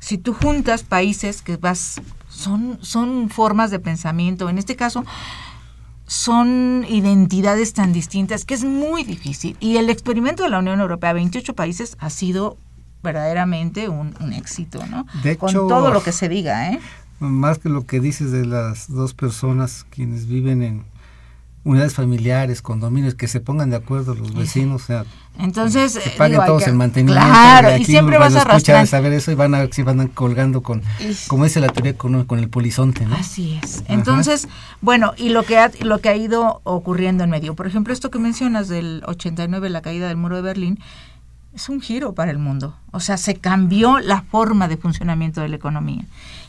[0.00, 5.04] Si tú juntas países que vas, son, son formas de pensamiento, en este caso,
[6.08, 9.56] son identidades tan distintas que es muy difícil.
[9.60, 12.56] Y el experimento de la Unión Europea, 28 países, ha sido
[13.02, 15.06] verdaderamente un, éxito, ¿no?
[15.22, 16.80] De Con todo lo que se diga, ¿eh?
[17.20, 20.84] Más que lo que dices de las dos personas quienes viven en
[21.64, 25.04] unidades familiares, condominios, que se pongan de acuerdo los vecinos, o sea,
[25.38, 27.24] entonces que paguen todos el mantenimiento.
[27.24, 28.86] Claro, y, siempre vas a arrastrar.
[28.86, 30.82] saber eso y van a ver si van colgando con,
[31.28, 33.14] como dice la teoría, con, con, el polizonte, ¿no?
[33.14, 33.84] Así es.
[33.86, 34.48] Entonces,
[34.80, 38.10] bueno, y lo que ha, lo que ha ido ocurriendo en medio, por ejemplo, esto
[38.10, 40.80] que mencionas del 89, la caída del muro de Berlín,
[41.54, 42.76] es un giro para el mundo.
[42.90, 46.04] O sea, se cambió la forma de funcionamiento de la economía.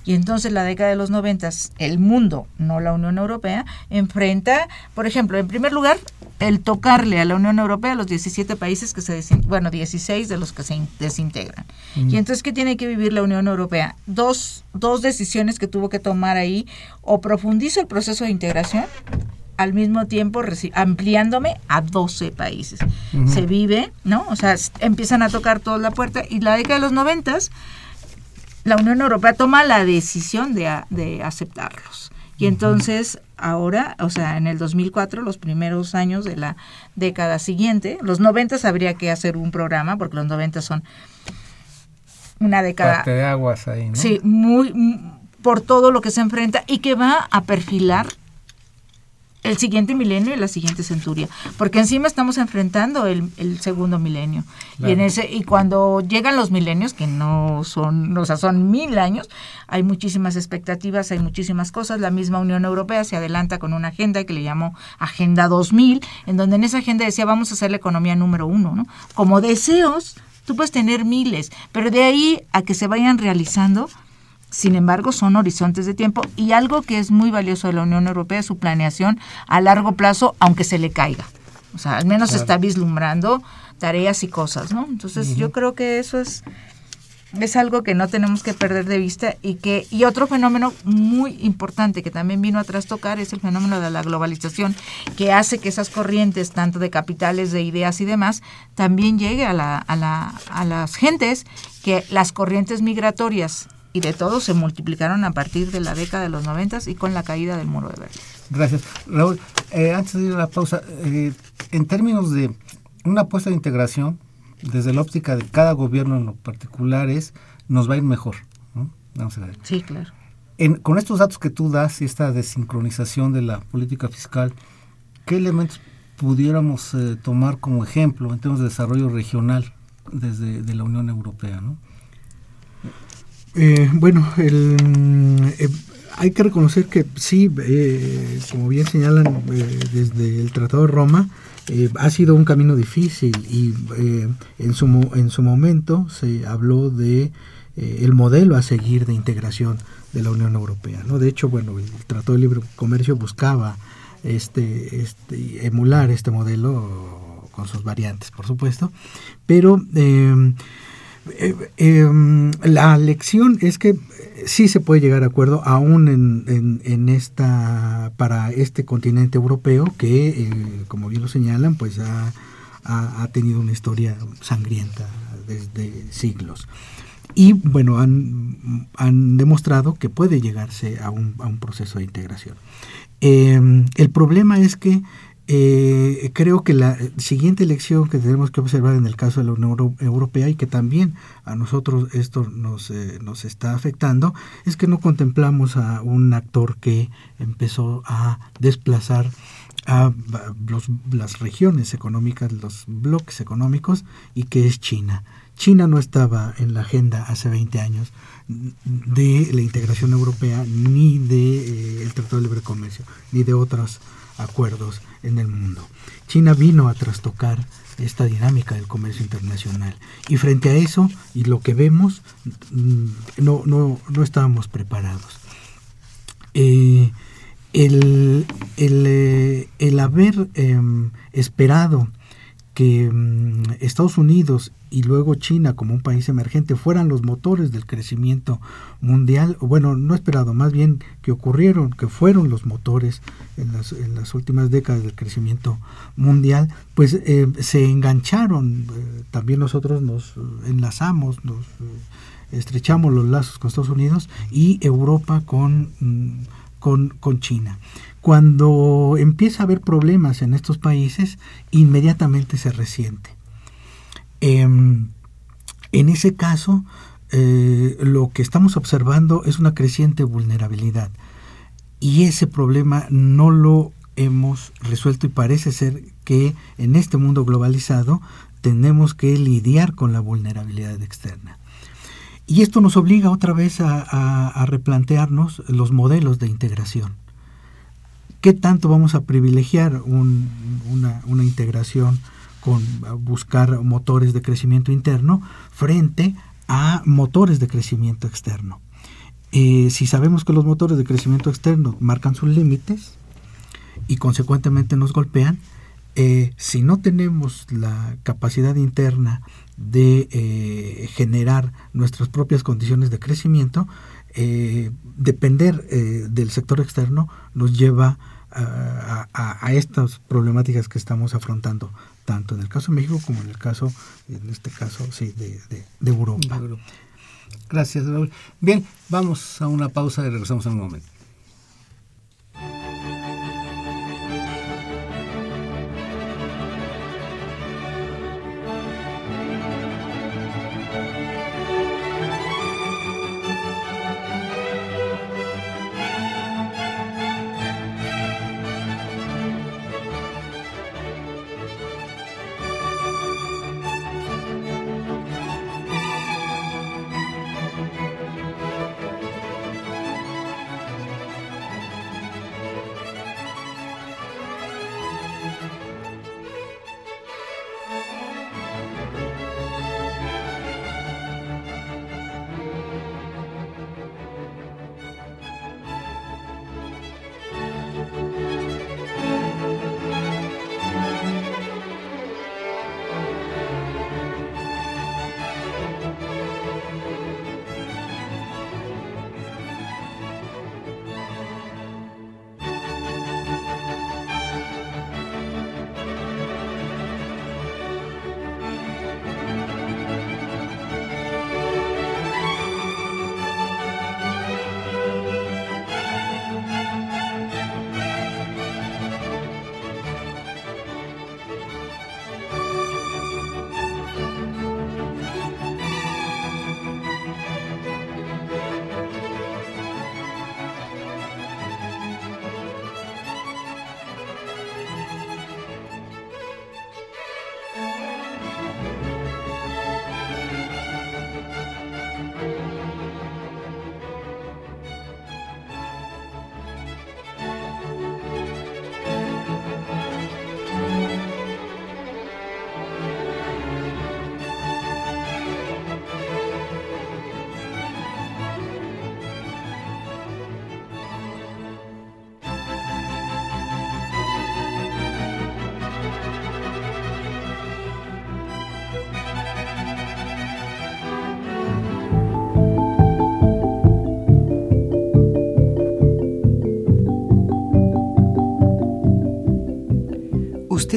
[0.06, 5.06] Y entonces la década de los noventas, el mundo, no la Unión Europea, enfrenta, por
[5.06, 5.98] ejemplo, en primer lugar,
[6.40, 10.38] el tocarle a la Unión Europea a los 17 países que se, bueno, 16 de
[10.38, 11.66] los que se desintegran.
[11.96, 13.96] Y entonces, ¿qué tiene que vivir la Unión Europea?
[14.06, 16.66] Dos, dos decisiones que tuvo que tomar ahí,
[17.02, 18.86] o profundizo el proceso de integración,
[19.58, 20.42] al mismo tiempo
[20.74, 22.80] ampliándome a 12 países.
[23.28, 24.26] Se vive, ¿no?
[24.30, 27.52] O sea, empiezan a tocar toda la puerta y la década de los noventas
[28.70, 32.12] la Unión Europea toma la decisión de, de aceptarlos.
[32.38, 36.56] Y entonces ahora, o sea, en el 2004, los primeros años de la
[36.96, 40.84] década siguiente, los 90 habría que hacer un programa, porque los 90 son
[42.40, 42.96] una década...
[42.98, 43.96] Parte de aguas ahí, ¿no?
[43.96, 45.02] Sí, muy,
[45.42, 48.08] por todo lo que se enfrenta y que va a perfilar
[49.44, 54.44] el siguiente milenio y la siguiente centuria, porque encima estamos enfrentando el, segundo milenio.
[54.80, 58.98] Y en ese y cuando llegan los milenios, que no son, o sea, son mil
[58.98, 59.30] años,
[59.68, 62.00] hay muchísimas expectativas, hay muchísimas cosas.
[62.00, 66.38] La misma Unión Europea se adelanta con una agenda que le llamó Agenda 2000, en
[66.38, 68.88] donde en esa agenda decía vamos a hacer la economía número uno, ¿no?
[69.14, 73.90] Como deseos, tú puedes tener miles, pero de ahí a que se vayan realizando,
[74.50, 78.08] sin embargo, son horizontes de tiempo y algo que es muy valioso de la Unión
[78.08, 81.26] Europea es su planeación a largo plazo, aunque se le caiga.
[81.76, 83.44] O sea, al menos está vislumbrando
[83.78, 84.88] tareas y cosas, ¿no?
[84.90, 86.44] Entonces, yo creo que eso es
[87.40, 91.38] es algo que no tenemos que perder de vista y que y otro fenómeno muy
[91.42, 94.76] importante que también vino a trastocar es el fenómeno de la globalización
[95.16, 98.42] que hace que esas corrientes tanto de capitales de ideas y demás
[98.74, 101.46] también llegue a la, a la a las gentes
[101.84, 106.30] que las corrientes migratorias y de todo se multiplicaron a partir de la década de
[106.30, 108.20] los noventas y con la caída del muro de Berlín.
[108.50, 108.84] Gracias.
[109.08, 109.40] Raúl,
[109.72, 111.34] eh, antes de ir a la pausa, eh,
[111.72, 112.54] en términos de
[113.06, 114.20] una apuesta de integración,
[114.62, 117.34] desde la óptica de cada gobierno en lo particular, es
[117.68, 118.36] nos va a ir mejor.
[119.16, 119.58] Vamos a ver.
[119.64, 120.12] Sí, claro.
[120.82, 124.54] con estos datos que tú das y esta desincronización de la política fiscal,
[125.26, 125.82] ¿qué elementos
[126.18, 129.74] pudiéramos eh, tomar como ejemplo en términos de desarrollo regional
[130.12, 131.60] desde de la Unión Europea?
[131.60, 131.78] ¿no?
[133.56, 135.70] Eh, bueno, eh,
[136.18, 139.44] hay que reconocer que sí, eh, como bien señalan
[139.94, 141.30] desde el Tratado de Roma,
[142.00, 143.76] ha sido un camino difícil y
[144.58, 147.32] en, su, en su momento se habló de
[147.76, 149.78] el modelo a seguir de integración
[150.12, 151.04] de la Unión Europea.
[151.06, 151.20] ¿no?
[151.20, 153.78] De hecho, bueno, el Tratado de Libre Comercio buscaba
[154.24, 158.92] este, este, emular este modelo con sus variantes, por supuesto,
[159.46, 159.80] pero
[161.38, 163.96] eh, em, la lección es que
[164.46, 170.30] sí se puede llegar a acuerdo aún en, en, esta para este continente europeo que
[170.30, 172.32] eh, como bien lo señalan pues ha,
[172.84, 175.08] ha, tenido una historia sangrienta
[175.48, 176.68] desde siglos
[177.36, 182.56] y bueno, han, han demostrado que puede llegarse a un, a un proceso de integración.
[183.22, 185.02] Em, el problema es que
[185.52, 189.54] eh, creo que la siguiente elección que tenemos que observar en el caso de la
[189.54, 194.36] Unión Europea y que también a nosotros esto nos, eh, nos está afectando
[194.66, 199.32] es que no contemplamos a un actor que empezó a desplazar
[199.88, 200.14] a
[200.68, 205.24] los, las regiones económicas, los bloques económicos y que es China.
[205.58, 208.14] China no estaba en la agenda hace 20 años
[208.48, 214.00] de la integración europea ni de eh, Tratado de Libre Comercio ni de otros
[214.40, 215.88] acuerdos en el mundo.
[216.28, 217.66] China vino a trastocar
[217.98, 219.96] esta dinámica del comercio internacional
[220.28, 222.22] y frente a eso y lo que vemos
[222.72, 223.06] mm,
[223.38, 225.40] no, no, no estábamos preparados.
[226.54, 227.12] Eh,
[227.74, 228.46] el,
[228.78, 232.08] el, eh, el, haber em, esperado
[232.80, 237.86] que mm, Estados Unidos y luego China como un país emergente fueran los motores del
[237.86, 238.62] crecimiento
[239.02, 243.22] mundial, bueno, no esperado, más bien que ocurrieron, que fueron los motores
[243.58, 245.78] en las, en las últimas décadas del crecimiento
[246.16, 253.60] mundial, pues eh, se engancharon, eh, también nosotros nos enlazamos, nos eh, estrechamos los lazos
[253.60, 256.46] con Estados Unidos y Europa con, mm,
[256.80, 257.78] con, con China.
[258.30, 261.40] Cuando empieza a haber problemas en estos países,
[261.72, 263.32] inmediatamente se resiente.
[264.40, 265.08] Em,
[265.92, 266.86] en ese caso,
[267.32, 271.10] eh, lo que estamos observando es una creciente vulnerabilidad.
[272.00, 278.22] Y ese problema no lo hemos resuelto y parece ser que en este mundo globalizado
[278.62, 281.58] tenemos que lidiar con la vulnerabilidad externa.
[282.46, 287.19] Y esto nos obliga otra vez a replantearnos los modelos de integración.
[288.42, 292.20] ¿Qué tanto vamos a privilegiar una, integración
[292.62, 292.82] con
[293.20, 296.36] buscar motores de crecimiento interno frente
[296.70, 298.80] a motores de crecimiento externo?
[299.52, 303.18] Eh, si sabemos que los motores de crecimiento externo marcan sus límites
[304.08, 305.60] y consecuentemente nos golpean,
[306.16, 309.42] eh, si no tenemos la capacidad interna
[309.76, 313.88] de eh, generar nuestras propias condiciones de crecimiento,
[315.20, 318.18] depender eh, del sector externo nos lleva
[318.52, 321.92] a, estas problemáticas que estamos afrontando,
[322.26, 323.92] tanto en el caso de México como en el caso,
[324.28, 325.60] en este caso, sí, de,
[326.00, 326.60] de Europa.
[327.70, 328.32] Gracias, Raúl.
[328.60, 331.19] Bien, vamos a una pausa y regresamos en un momento.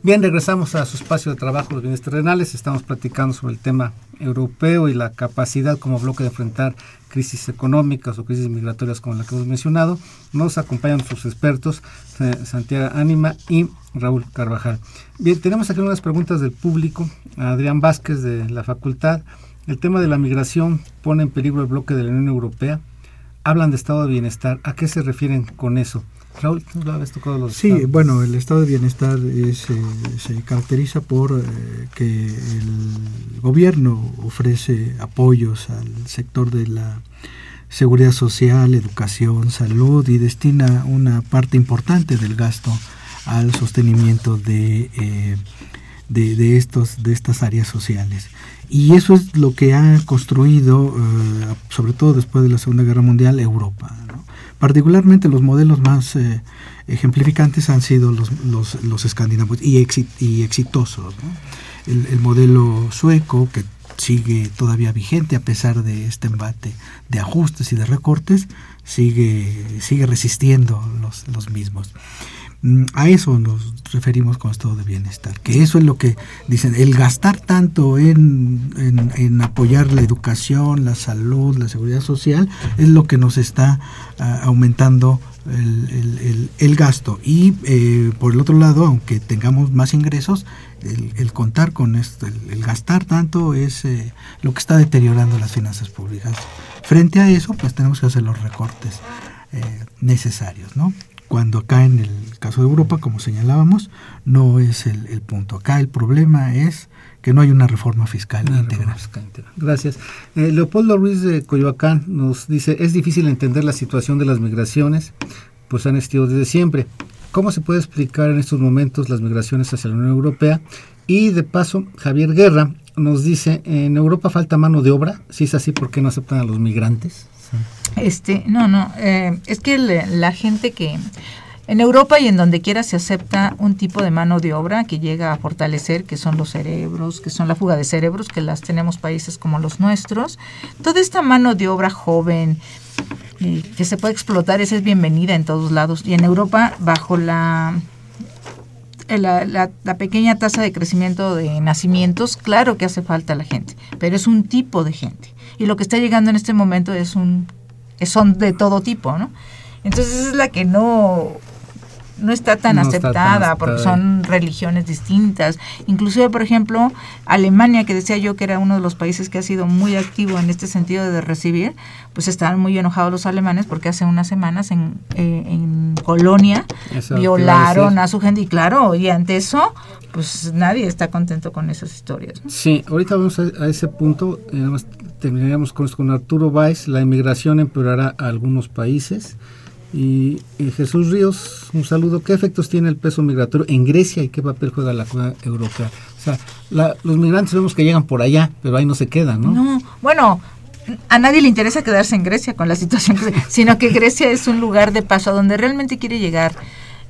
[0.00, 2.54] Bien, regresamos a su espacio de trabajo, los bienes terrenales.
[2.54, 6.76] Estamos platicando sobre el tema europeo y la capacidad como bloque de enfrentar
[7.08, 9.98] crisis económicas o crisis migratorias como la que hemos mencionado.
[10.32, 11.82] Nos acompañan sus expertos,
[12.20, 14.78] eh, Santiago Ánima y Raúl Carvajal.
[15.18, 17.10] Bien, tenemos aquí unas preguntas del público.
[17.36, 19.22] Adrián Vázquez de la facultad.
[19.66, 22.78] El tema de la migración pone en peligro el bloque de la Unión Europea.
[23.42, 24.60] Hablan de estado de bienestar.
[24.62, 26.04] ¿A qué se refieren con eso?
[26.40, 29.76] Raúl, tú lo habías tocado los Sí, bueno, el estado de bienestar es, eh,
[30.18, 37.00] se caracteriza por eh, que el gobierno ofrece apoyos al sector de la
[37.68, 42.72] seguridad social, educación, salud y destina una parte importante del gasto
[43.26, 45.36] al sostenimiento de, eh,
[46.08, 48.28] de, estos, de estas áreas sociales.
[48.70, 50.94] Y eso es lo que ha construido,
[51.70, 53.94] sobre todo después de la Segunda Guerra Mundial, Europa.
[54.58, 56.42] Particularmente los modelos más eh,
[56.88, 58.30] ejemplificantes han sido los,
[58.82, 59.86] los, escandinavos y,
[60.18, 61.14] y exitosos.
[61.86, 63.64] El, modelo sueco, que
[63.96, 66.72] sigue todavía vigente a pesar de este embate
[67.08, 68.48] de ajustes y de recortes,
[68.84, 71.92] sigue, sigue resistiendo los, los mismos.
[72.60, 76.16] Mm, a eso nos referimos con estado de bienestar, que eso es lo que
[76.48, 82.88] dicen, el gastar tanto en, en, apoyar la educación, la salud, la seguridad social, es
[82.88, 83.78] lo que nos está
[84.18, 87.20] ah, aumentando el, el, gasto.
[87.22, 90.44] Y eh, por el otro lado, aunque tengamos más ingresos,
[90.82, 95.90] el, contar con esto, el, gastar tanto es eh, lo que está deteriorando las finanzas
[95.90, 96.36] públicas.
[96.82, 99.00] Frente a eso, pues tenemos que hacer los recortes
[99.52, 100.92] eh, necesarios, ¿no?
[101.28, 102.10] Cuando acá en el
[102.40, 103.90] caso de Europa, como señalábamos,
[104.24, 105.56] no es el, punto.
[105.56, 106.88] Acá el problema es
[107.22, 108.96] que no hay una reforma fiscal integral.
[109.56, 109.98] Gracias.
[110.34, 115.12] Eh, Leopoldo Ruiz de Coyoacán nos dice, es difícil entender la situación de las migraciones,
[115.68, 116.86] pues han existido desde siempre.
[117.30, 120.62] ¿Cómo se puede explicar en estos momentos las migraciones hacia la Unión Europea?
[121.06, 125.54] Y de paso, Javier Guerra nos dice, en Europa falta mano de obra, si es
[125.54, 127.28] así, ¿por qué no aceptan a los migrantes?
[127.96, 130.98] Este, no, no, eh, es que la gente que
[131.68, 135.00] en Europa y en donde quiera se acepta un tipo de mano de obra que
[135.00, 138.62] llega a fortalecer, que son los cerebros, que son la fuga de cerebros, que las
[138.62, 140.38] tenemos países como los nuestros.
[140.82, 142.58] Toda esta mano de obra joven
[143.76, 146.02] que se puede explotar, esa es bienvenida en todos lados.
[146.06, 147.78] Y en Europa, bajo la
[149.08, 154.16] la, la, pequeña tasa de crecimiento de nacimientos, claro que hace falta la gente, pero
[154.16, 155.32] es un tipo de gente.
[155.58, 157.46] Y lo que está llegando en este momento es un
[158.06, 159.30] son de todo tipo, ¿no?
[159.84, 161.32] Entonces es la que no
[162.20, 165.58] no está tan, aceptada, porque son religiones distintas.
[165.86, 166.92] Inclusive, por ejemplo,
[167.26, 170.38] Alemania, que decía yo que era uno de los países que ha sido muy activo
[170.38, 171.74] en este sentido de recibir,
[172.12, 176.64] pues estaban muy enojados los alemanes porque hace unas semanas en, eh, en Colonia
[177.16, 178.40] violaron a, su gente.
[178.40, 179.74] Y claro, y ante eso,
[180.12, 182.42] pues nadie está contento con esas historias.
[182.48, 184.40] Sí, ahorita vamos a, ese punto.
[184.52, 184.66] Eh,
[185.20, 189.36] terminaríamos con, con Arturo Valls, la inmigración empeorará a algunos países.
[189.92, 190.42] Y,
[190.76, 192.22] Jesús Ríos, un saludo.
[192.22, 195.90] ¿Qué efectos tiene el peso migratorio en Grecia y qué papel juega la Comunidad Europea?
[196.18, 196.38] O sea,
[197.02, 199.52] los migrantes vemos que llegan por allá, pero ahí no se quedan, ¿no?
[199.52, 200.40] No, bueno,
[201.08, 203.16] a nadie le interesa quedarse en Grecia con la situación,
[203.48, 206.52] sino que Grecia es un lugar de paso a donde realmente quiere llegar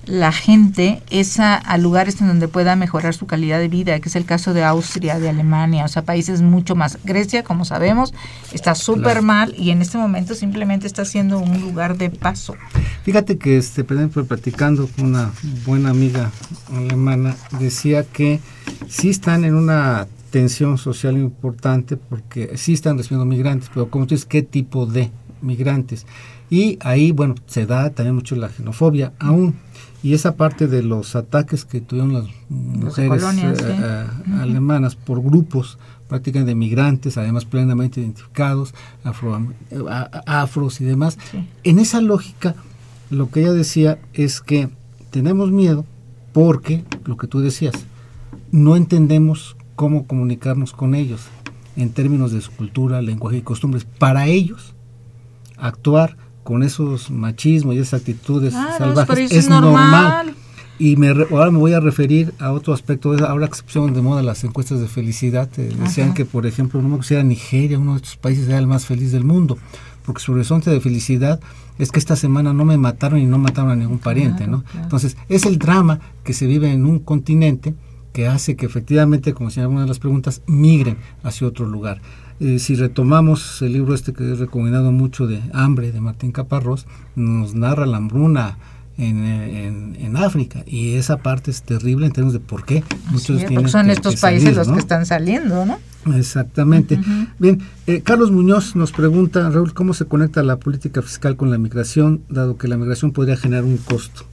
[0.08, 4.16] la gente es a, lugares en donde pueda mejorar su calidad de vida, que es
[4.16, 6.98] el caso de Austria, de Alemania, o sea, países mucho más.
[7.04, 8.14] Grecia, como sabemos,
[8.52, 12.54] está súper mal y en este momento simplemente está siendo un lugar de paso.
[13.02, 15.30] Fíjate que, este, por ejemplo, platicando con una
[15.66, 16.30] buena amiga
[16.74, 18.40] alemana, decía que
[18.88, 24.14] sí están en una tensión social importante porque sí están recibiendo migrantes, pero como tú
[24.14, 25.10] dices, ¿qué tipo de
[25.42, 26.06] migrantes?
[26.50, 29.54] Y ahí, bueno, se da también mucho la xenofobia, aún
[30.02, 34.06] y esa parte de los ataques que tuvieron las mujeres eh, eh,
[34.40, 35.78] alemanas por grupos
[36.08, 38.74] prácticamente de migrantes, además plenamente identificados,
[39.04, 39.46] afro,
[40.26, 41.18] afros y demás,
[41.64, 42.54] en esa lógica
[43.10, 44.68] lo que ella decía es que
[45.10, 45.84] tenemos miedo
[46.32, 47.74] porque, lo que tú decías,
[48.52, 51.22] no entendemos cómo comunicarnos con ellos
[51.76, 53.84] en términos de su cultura, lenguaje y costumbres.
[53.84, 54.74] Para ellos,
[55.56, 56.16] actuar
[56.48, 60.34] con esos machismos y esas actitudes salvajes es normal.
[60.78, 63.14] Y me, ahora me voy a referir a otro aspecto.
[63.26, 66.88] Ahora que se pusieron de moda las encuestas de felicidad, decían que, por ejemplo, no
[66.88, 69.58] me considera Nigeria, uno de estos países, era el más feliz del mundo.
[70.06, 71.38] porque su horizonte de felicidad
[71.78, 74.64] es que esta semana no me mataron y no mataron a ningún pariente, ¿no?
[74.82, 77.74] Entonces, es el drama que se vive en un continente
[78.14, 82.00] que hace que efectivamente, como decía una de las preguntas, migren hacia otro lugar.
[82.40, 86.86] Eh, si retomamos el libro este que he recomendado mucho de Hambre de Martín Caparrós,
[87.16, 88.58] nos narra la hambruna
[88.98, 93.68] en, en, África y esa parte es terrible en términos de por qué muchos porque
[93.68, 95.78] son estos países los que están saliendo, ¿no?
[96.16, 96.98] Exactamente.
[97.38, 101.58] Bien, eh, Carlos Muñoz nos pregunta, Raúl, ¿cómo se conecta la política fiscal con la
[101.58, 104.24] migración, dado que la migración podría generar un costo?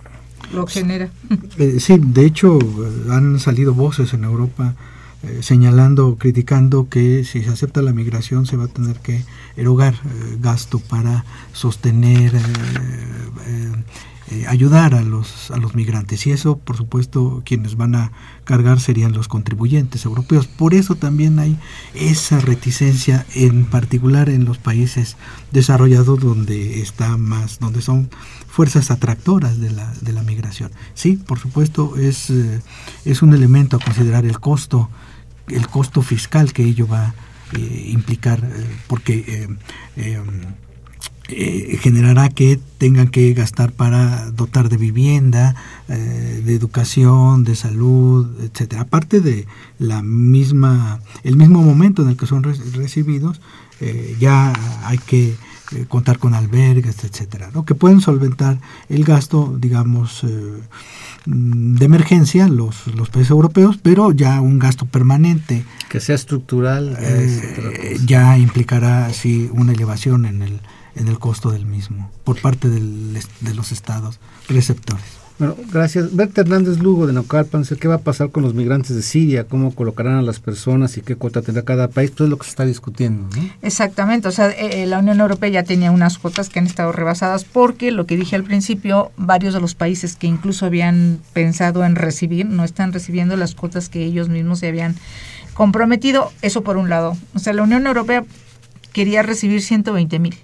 [0.54, 1.10] Lo genera.
[1.58, 2.58] Eh, sí, de hecho
[3.10, 4.76] han salido voces en Europa
[5.26, 9.24] eh, señalando, criticando que si se acepta la migración se va a tener que
[9.58, 9.96] erogar
[10.40, 12.34] gasto para sostener
[14.32, 18.12] eh, ayudar a los, a los migrantes y eso por supuesto quienes van a
[18.44, 20.48] cargar serían los contribuyentes europeos.
[20.48, 21.60] Por eso también hay
[21.94, 25.16] esa reticencia en particular en los países
[25.52, 28.10] desarrollados donde está más, donde son
[28.48, 30.72] fuerzas atractoras de la, de la migración.
[30.96, 32.62] Sí, por supuesto es, eh,
[33.06, 34.90] es un elemento a considerar el costo,
[35.48, 37.14] el costo fiscal que ello va a
[37.54, 38.42] eh, implicar,
[38.88, 39.48] porque
[41.28, 45.56] eh, generará que tengan que gastar para dotar de vivienda,
[45.88, 48.84] eh, de educación, de salud, etcétera.
[48.84, 49.48] Aparte de
[49.80, 53.42] la misma, el mismo momento en el que son recibidos,
[53.82, 55.36] eh, ya hay que
[55.88, 57.66] contar con albergues, etcétera, ¿no?
[57.66, 58.60] que pueden solventar
[58.90, 60.24] el gasto, digamos,
[61.26, 66.98] de emergencia los, los países europeos, pero ya un gasto permanente que sea estructural
[68.06, 70.62] ya implicará sí una elevación en el
[70.96, 75.25] en el costo del mismo por parte del, de los estados receptores.
[75.38, 76.16] Bueno, gracias.
[76.16, 79.44] Berta Hernández Lugo de Naucalpan, ¿qué va a pasar con los migrantes de Siria?
[79.44, 82.14] ¿Cómo colocarán a las personas y qué cuota tendrá cada país?
[82.14, 83.28] Todo es lo que se está discutiendo.
[83.62, 86.94] Exactamente, o sea, eh, eh, la Unión Europea ya tenía unas cuotas que han estado
[86.94, 91.84] rebasadas porque, lo que dije al principio, varios de los países que incluso habían pensado
[91.84, 94.96] en recibir no están recibiendo las cuotas que ellos mismos se habían
[95.54, 96.32] comprometido.
[96.44, 97.18] Eso por un lado.
[97.34, 98.24] O sea, la Unión Europea
[98.94, 100.38] quería recibir 120 mil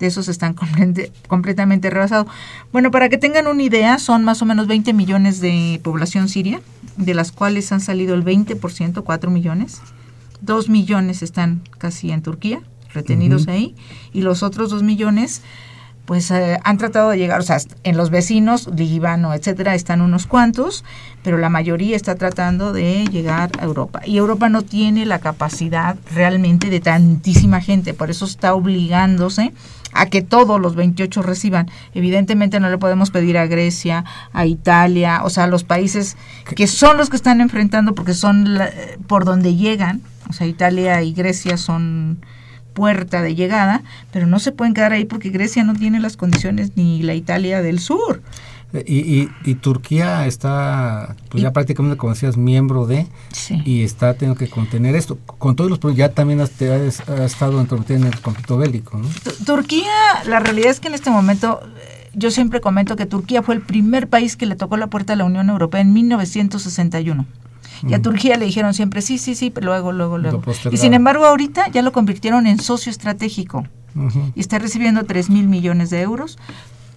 [0.00, 0.56] de esos están
[1.28, 2.26] completamente rebasados.
[2.72, 6.60] Bueno, para que tengan una idea, son más o menos 20 millones de población siria,
[6.96, 9.80] de las cuales han salido el 20%, 4 millones.
[10.40, 13.76] 2 millones están casi en Turquía, retenidos ahí,
[14.12, 15.42] y los otros 2 millones
[16.10, 20.26] pues eh, han tratado de llegar, o sea, en los vecinos, Líbano, etcétera, están unos
[20.26, 20.84] cuantos,
[21.22, 24.00] pero la mayoría está tratando de llegar a Europa.
[24.04, 29.52] Y Europa no tiene la capacidad realmente de tantísima gente, por eso está obligándose
[29.92, 31.70] a que todos los 28 reciban.
[31.94, 36.16] Evidentemente no le podemos pedir a Grecia, a Italia, o sea, a los países
[36.56, 38.58] que son los que están enfrentando porque son
[39.06, 42.18] por donde llegan, o sea, Italia y Grecia son
[42.72, 43.82] puerta de llegada,
[44.12, 47.62] pero no se pueden quedar ahí porque Grecia no tiene las condiciones ni la Italia
[47.62, 48.22] del sur.
[48.72, 53.08] Y, y, Turquía está, pues ya prácticamente, como decías, miembro de,
[53.64, 55.18] y está teniendo que contener esto.
[55.26, 58.98] Con todos los problemas, ya también ha, estado entrometido en el conflicto bélico.
[58.98, 59.08] ¿no?
[59.44, 59.90] Turquía,
[60.24, 61.60] la realidad es que en este momento,
[62.14, 65.16] yo siempre comento que Turquía fue el primer país que le tocó la puerta a
[65.16, 67.26] la Unión Europea en 1961.
[67.88, 68.02] Y a mm.
[68.02, 70.42] Turquía le dijeron siempre sí, sí, sí, pero luego, luego, luego.
[70.70, 73.66] Y sin embargo, ahorita ya lo convirtieron en socio estratégico.
[74.36, 76.38] Y está recibiendo 3 mil millones de euros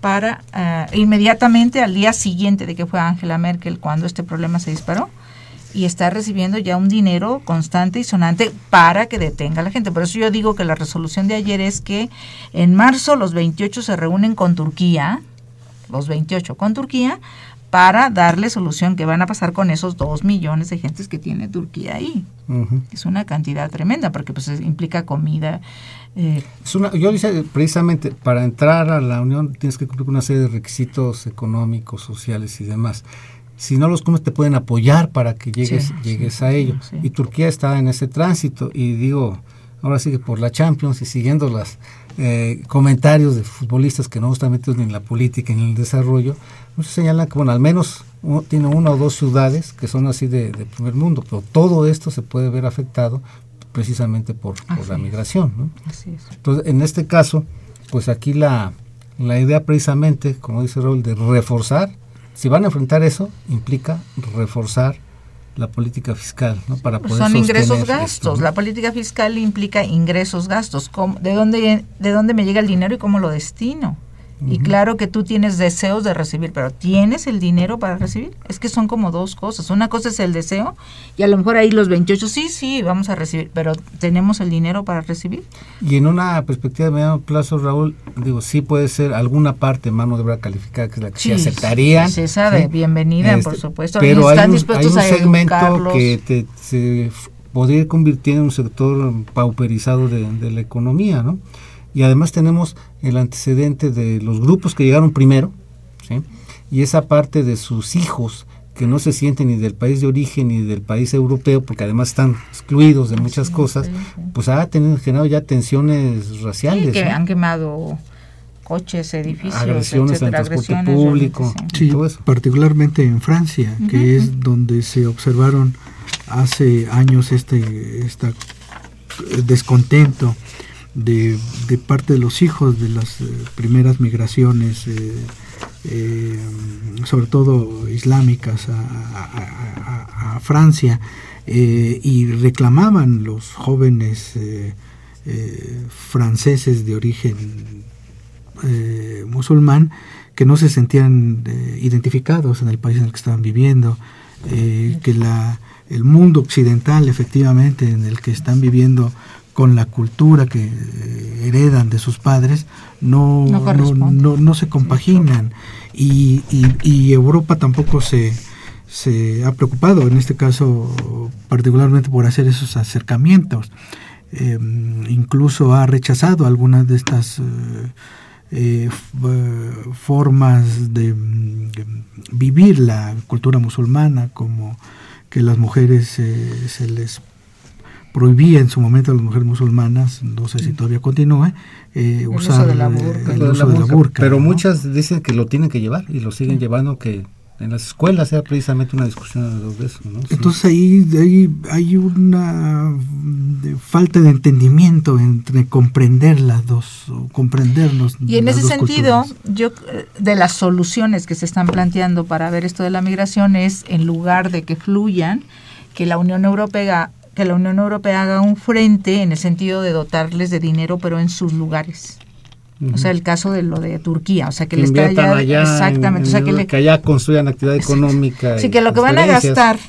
[0.03, 4.69] para eh, inmediatamente al día siguiente de que fue Angela Merkel cuando este problema se
[4.69, 5.09] disparó
[5.73, 9.93] y está recibiendo ya un dinero constante y sonante para que detenga a la gente.
[9.93, 12.09] Por eso yo digo que la resolución de ayer es que
[12.51, 15.21] en marzo los 28 se reúnen con Turquía,
[15.89, 17.21] los 28 con Turquía,
[17.73, 21.47] para darle solución que van a pasar con esos dos millones de gentes que tiene
[21.47, 22.23] Turquía ahí.
[22.91, 25.59] Es una cantidad tremenda porque pues implica comida,
[26.15, 26.43] eh,
[26.93, 31.25] yo dice precisamente, para entrar a la Unión tienes que cumplir una serie de requisitos
[31.25, 33.05] económicos, sociales y demás.
[33.57, 36.75] Si no los cumples te pueden apoyar para que llegues, llegues a ello.
[37.01, 39.39] Y Turquía está en ese tránsito y digo,
[39.81, 41.79] ahora sigue por la Champions y siguiendo los
[42.17, 45.75] eh, comentarios de futbolistas que no están metidos ni en la política ni en el
[45.75, 46.35] desarrollo,
[46.75, 48.03] muchos señalan que bueno, al menos
[48.47, 52.11] tiene una o dos ciudades que son así de, de primer mundo, pero todo esto
[52.11, 53.21] se puede ver afectado
[53.73, 54.55] precisamente por,
[54.87, 55.71] la migración.
[56.31, 57.43] Entonces, en este caso,
[57.91, 58.71] pues aquí la,
[59.17, 61.91] la idea precisamente, como dice Raúl, de reforzar,
[62.33, 64.01] si van a enfrentar eso, implica
[64.35, 64.97] reforzar
[65.55, 66.77] la política fiscal, ¿no?
[66.77, 68.39] Para poder Son ingresos gastos.
[68.39, 70.89] La política fiscal implica ingresos gastos.
[71.21, 73.97] ¿De dónde, ¿De dónde me llega el dinero y cómo lo destino?
[74.47, 78.31] Y claro que tú tienes deseos de recibir, pero ¿tienes el dinero para recibir?
[78.49, 79.69] Es que son como dos cosas.
[79.69, 80.75] Una cosa es el deseo
[81.17, 84.49] y a lo mejor ahí los 28, sí, sí, vamos a recibir, pero ¿tenemos el
[84.49, 85.43] dinero para recibir?
[85.81, 90.17] Y en una perspectiva de mediano plazo, Raúl, digo, sí puede ser alguna parte mano
[90.17, 92.07] de obra calificada que es la que sí, aceptarían.
[92.09, 93.99] Sí, se sabe, bienvenida, por Este, supuesto.
[93.99, 95.93] Pero están hay un, dispuestos hay un a segmento educarlos.
[95.93, 97.11] que te, se
[97.53, 101.39] podría ir convirtiendo en un sector pauperizado de, de la economía, ¿no?
[101.93, 105.51] Y además tenemos el antecedente de los grupos que llegaron primero,
[106.07, 106.21] ¿sí?
[106.71, 110.47] Y esa parte de sus hijos que no se sienten ni del país de origen
[110.47, 113.91] ni del país europeo, porque además están excluidos de muchas cosas,
[114.33, 116.91] pues ha tenido, generado ya tensiones Sí, raciales.
[116.93, 117.11] que ¿no?
[117.11, 117.99] han quemado
[118.63, 121.53] coches, edificios, agresiones etcétera, al transporte agresiones, público.
[121.73, 121.85] sí.
[121.85, 122.19] Sí, todo eso.
[122.25, 125.75] particularmente en Francia, que es donde se observaron
[126.27, 128.33] hace años este esta eh,
[129.45, 130.35] descontento
[130.95, 131.37] de,
[131.67, 133.25] de parte de los hijos de las eh,
[133.55, 135.13] primeras migraciones, eh,
[135.85, 136.39] eh,
[137.05, 140.99] sobre todo islámicas, a, a- Francia,
[141.45, 144.33] y reclamaban los jóvenes
[146.09, 147.83] franceses de origen
[149.27, 149.91] musulmán
[150.35, 151.43] que no se sentían
[151.81, 153.97] identificados en el país en el que estaban viviendo,
[154.49, 159.11] que la, el mundo occidental efectivamente en el que están viviendo
[159.53, 162.65] con la cultura que eh, heredan de sus padres
[163.01, 164.21] no, No no, corresponde.
[164.21, 165.53] no- no se compaginan
[165.93, 168.33] y, y- y Europa tampoco se,
[168.87, 170.89] se ha preocupado en este caso
[171.49, 173.71] particularmente por hacer esos acercamientos
[174.35, 174.57] Eh,
[175.09, 177.43] incluso ha rechazado algunas de estas eh,
[178.49, 178.89] eh,
[179.93, 181.71] formas de mm,
[182.31, 184.75] vivir la cultura musulmana, como
[185.29, 187.21] que las mujeres eh, se les
[188.13, 191.51] prohibía en su momento a las mujeres musulmanas, no sé si todavía continúe,
[191.95, 193.33] eh, uso usar de la burka.
[193.33, 193.95] el de uso de la burka.
[193.95, 194.21] burka.
[194.21, 194.41] Pero ¿no?
[194.41, 197.25] muchas dicen que lo tienen que llevar y lo siguen llevando, que
[197.59, 199.99] en las escuelas era precisamente una discusión de eso.
[200.05, 200.21] ¿no?
[200.21, 200.27] Sí.
[200.31, 202.95] Entonces ahí, ahí hay una
[203.61, 208.17] de falta de entendimiento entre comprender las dos, o comprendernos.
[208.25, 209.55] Y en las ese dos sentido, culturas.
[209.55, 213.55] yo eh, de las soluciones que se están planteando para ver esto de la migración
[213.55, 215.43] es en lugar de que fluyan,
[215.95, 219.91] que la Unión Europea que la Unión Europea haga un frente en el sentido de
[219.91, 222.19] dotarles de dinero, pero en sus lugares.
[222.93, 225.37] O sea, el caso de lo de Turquía, o sea, que, que le está allá,
[225.37, 228.59] allá, en- exactamente, o sea, que, le, que allá construyan actividad económica.
[228.59, 229.79] sí, que lo que van a gastar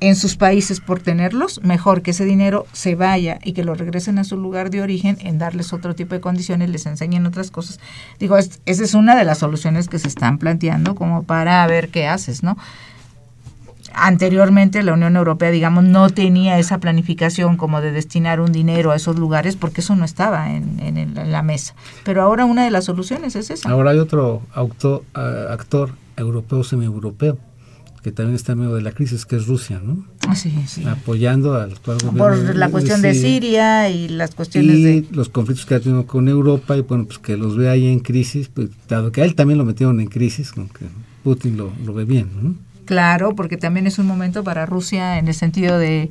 [0.00, 4.18] en sus países por tenerlos, mejor que ese dinero se vaya y que lo regresen
[4.18, 7.80] a su lugar de origen en darles otro tipo de condiciones, les enseñen otras cosas.
[8.20, 11.88] Digo, es- esa es una de las soluciones que se están planteando como para ver
[11.88, 12.58] qué haces, ¿no?
[13.96, 18.96] Anteriormente la Unión Europea, digamos, no tenía esa planificación como de destinar un dinero a
[18.96, 21.74] esos lugares porque eso no estaba en, en el- en la mesa.
[22.04, 23.68] Pero ahora una de las soluciones es esa.
[23.70, 27.38] Ahora hay otro autor, ah, actor europeo, semi-europeo,
[28.02, 30.04] que también está en medio de la crisis, que es Rusia, ¿no?
[30.34, 30.84] Sí, sí.
[30.86, 35.06] Apoyando al actual Por gobierno la cuestión de Siria y las cuestiones y de...
[35.12, 38.00] los conflictos que ha tenido con Europa y bueno, pues que los ve ahí en
[38.00, 40.84] crisis, pues, dado que a él también lo metieron en crisis, aunque
[41.22, 42.54] Putin lo, lo ve bien, ¿no?
[42.84, 46.10] Claro, porque también es un momento para Rusia en el sentido de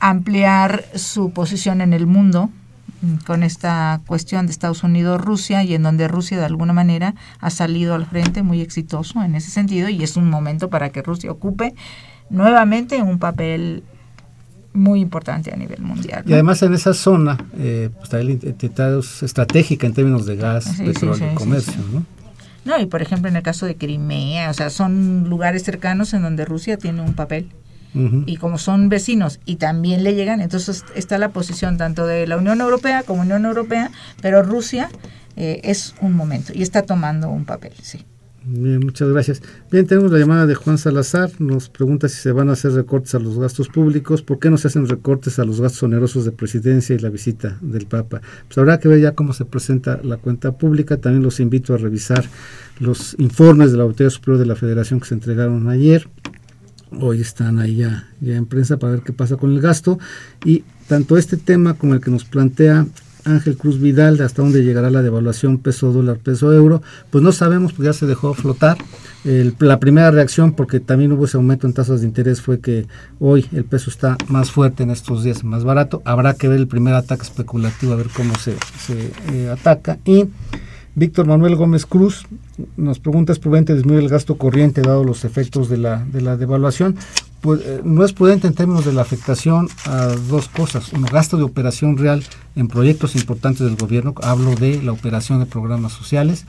[0.00, 2.50] ampliar su posición en el mundo
[3.02, 7.50] mm, con esta cuestión de Estados Unidos-Rusia y en donde Rusia de alguna manera ha
[7.50, 11.30] salido al frente muy exitoso en ese sentido y es un momento para que Rusia
[11.30, 11.74] ocupe
[12.30, 13.82] nuevamente un papel
[14.72, 16.22] muy importante a nivel mundial.
[16.26, 18.14] Y además en esa zona, eh, pues
[18.62, 21.82] está estratégica en términos de gas, Sí, petróleo sí, y comercio.
[21.92, 22.04] ¿no?
[22.64, 26.22] No, y por ejemplo en el caso de Crimea, o sea, son lugares cercanos en
[26.22, 27.50] donde Rusia tiene un papel.
[27.92, 32.36] Y como son vecinos y también le llegan, entonces está la posición tanto de la
[32.36, 33.90] Unión Europea como Unión Europea,
[34.22, 34.88] pero Rusia
[35.34, 38.06] eh, es un momento y está tomando un papel, sí.
[38.42, 39.42] Bien, muchas gracias.
[39.70, 41.30] Bien, tenemos la llamada de Juan Salazar.
[41.40, 44.22] Nos pregunta si se van a hacer recortes a los gastos públicos.
[44.22, 47.58] ¿Por qué no se hacen recortes a los gastos onerosos de presidencia y la visita
[47.60, 48.22] del Papa?
[48.48, 50.96] Pues habrá que ver ya cómo se presenta la cuenta pública.
[50.96, 52.24] También los invito a revisar
[52.78, 56.08] los informes de la Auditoría Superior de la Federación que se entregaron ayer.
[56.98, 59.98] Hoy están ahí ya, ya en prensa para ver qué pasa con el gasto.
[60.46, 62.86] Y tanto este tema como el que nos plantea
[63.24, 67.72] Ángel Cruz Vidal, hasta dónde llegará la devaluación peso dólar, peso euro, pues no sabemos,
[67.72, 68.78] porque ya se dejó flotar.
[69.24, 72.86] La primera reacción, porque también hubo ese aumento en tasas de interés, fue que
[73.18, 76.00] hoy el peso está más fuerte en estos días, más barato.
[76.04, 79.98] Habrá que ver el primer ataque especulativo, a ver cómo se, se, eh, ataca.
[80.04, 80.24] Y
[80.94, 82.26] Víctor Manuel Gómez Cruz
[82.76, 86.36] nos pregunta, ¿es prudente disminuir el gasto corriente dado los efectos de la, de la
[86.36, 86.96] devaluación?
[87.40, 90.92] Pues, no es prudente en términos de la afectación a dos cosas.
[90.92, 92.22] Un gasto de operación real
[92.56, 96.46] en proyectos importantes del gobierno, hablo de la operación de programas sociales,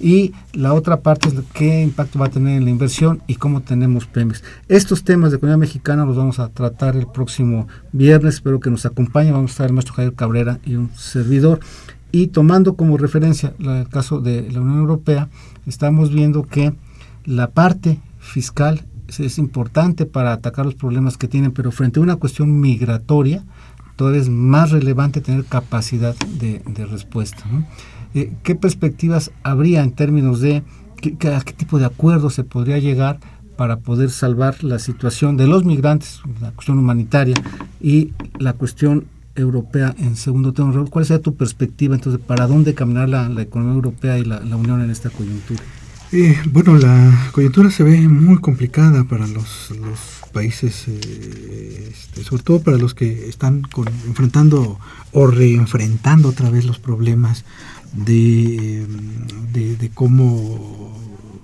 [0.00, 3.62] y la otra parte es qué impacto va a tener en la inversión y cómo
[3.62, 4.42] tenemos premios.
[4.68, 8.86] Estos temas de economía mexicana los vamos a tratar el próximo viernes, espero que nos
[8.86, 11.60] acompañe, vamos a estar el maestro Javier Cabrera y un servidor.
[12.10, 15.28] Y tomando como referencia el caso de la Unión Europea,
[15.66, 16.72] estamos viendo que
[17.24, 22.16] la parte fiscal es importante para atacar los problemas que tienen, pero frente a una
[22.16, 23.44] cuestión migratoria,
[23.96, 27.44] todavía es más relevante tener capacidad de, respuesta.
[28.14, 30.62] Eh, ¿Qué perspectivas habría en términos de
[31.00, 33.18] qué, a qué tipo de acuerdo se podría llegar
[33.56, 37.36] para poder salvar la situación de los migrantes, la cuestión humanitaria
[37.80, 40.86] y la cuestión europea en segundo término?
[40.86, 44.90] ¿Cuál sería tu perspectiva entonces para dónde caminar la, economía europea y la Unión en
[44.90, 45.62] esta coyuntura?
[46.12, 49.70] Eh, bueno, la coyuntura se ve muy complicada para los,
[50.32, 53.62] países, eh, este, sobre todo para los que están
[54.06, 54.78] enfrentando
[55.12, 57.44] o reenfrentando otra vez los problemas
[57.92, 58.84] de,
[59.52, 60.92] de, cómo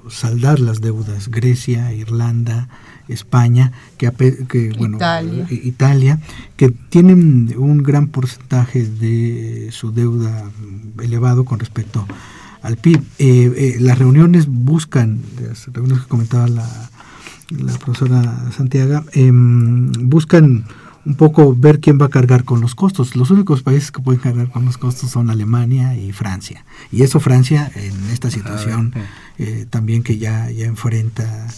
[0.09, 1.29] saldar las deudas.
[1.29, 2.69] Grecia, Irlanda,
[3.09, 4.11] España, que,
[4.49, 5.47] que bueno, Italia.
[5.51, 6.21] Italia,
[6.57, 10.51] que tienen un gran porcentaje de su deuda
[11.01, 13.01] elevado con respecto a al PIB.
[13.19, 16.91] Eh, eh, las reuniones buscan, las reuniones que comentaba la,
[17.51, 20.65] la profesora Santiago, em, buscan
[21.07, 23.17] un poco ver quién va a cargar con los costos.
[23.17, 26.65] Los únicos países que pueden cargar con los costos son Alemania y Francia.
[26.93, 28.93] Y eso Francia en esta situación
[29.39, 31.49] eh, también que ya, ya enfrenta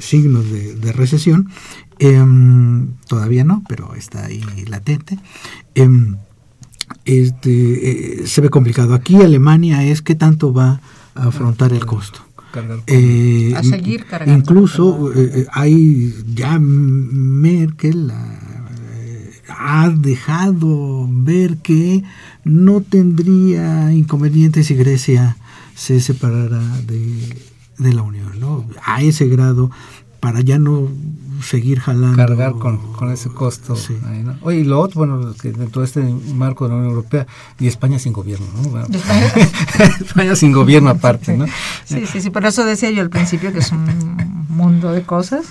[0.00, 1.50] signos de, recesión.
[1.98, 5.18] Em, todavía no, pero está ahí latente.
[7.04, 8.94] Este, eh, se ve complicado.
[8.94, 10.80] Aquí Alemania es qué tanto va
[11.14, 12.20] a afrontar el costo.
[12.86, 14.38] Eh, a seguir cargando.
[14.38, 18.12] Incluso eh, hay ya Merkel
[19.48, 22.04] ha dejado ver que
[22.44, 25.36] no tendría inconvenientes si Grecia
[25.74, 27.36] se separara de,
[27.78, 28.64] de la Unión, ¿no?
[28.84, 29.70] A ese grado,
[30.20, 30.88] para ya no
[31.42, 32.16] seguir jalando.
[32.16, 33.76] Cargar con, con ese costo.
[34.42, 37.26] Oye, y lo otro, bueno, que dentro de este marco de la Unión Europea,
[37.58, 38.80] y España sin gobierno, ¿no?
[40.04, 41.46] España, sin gobierno aparte, ¿no?
[41.84, 45.46] Sí, sí, sí, por eso decía yo al principio que es un mundo de cosas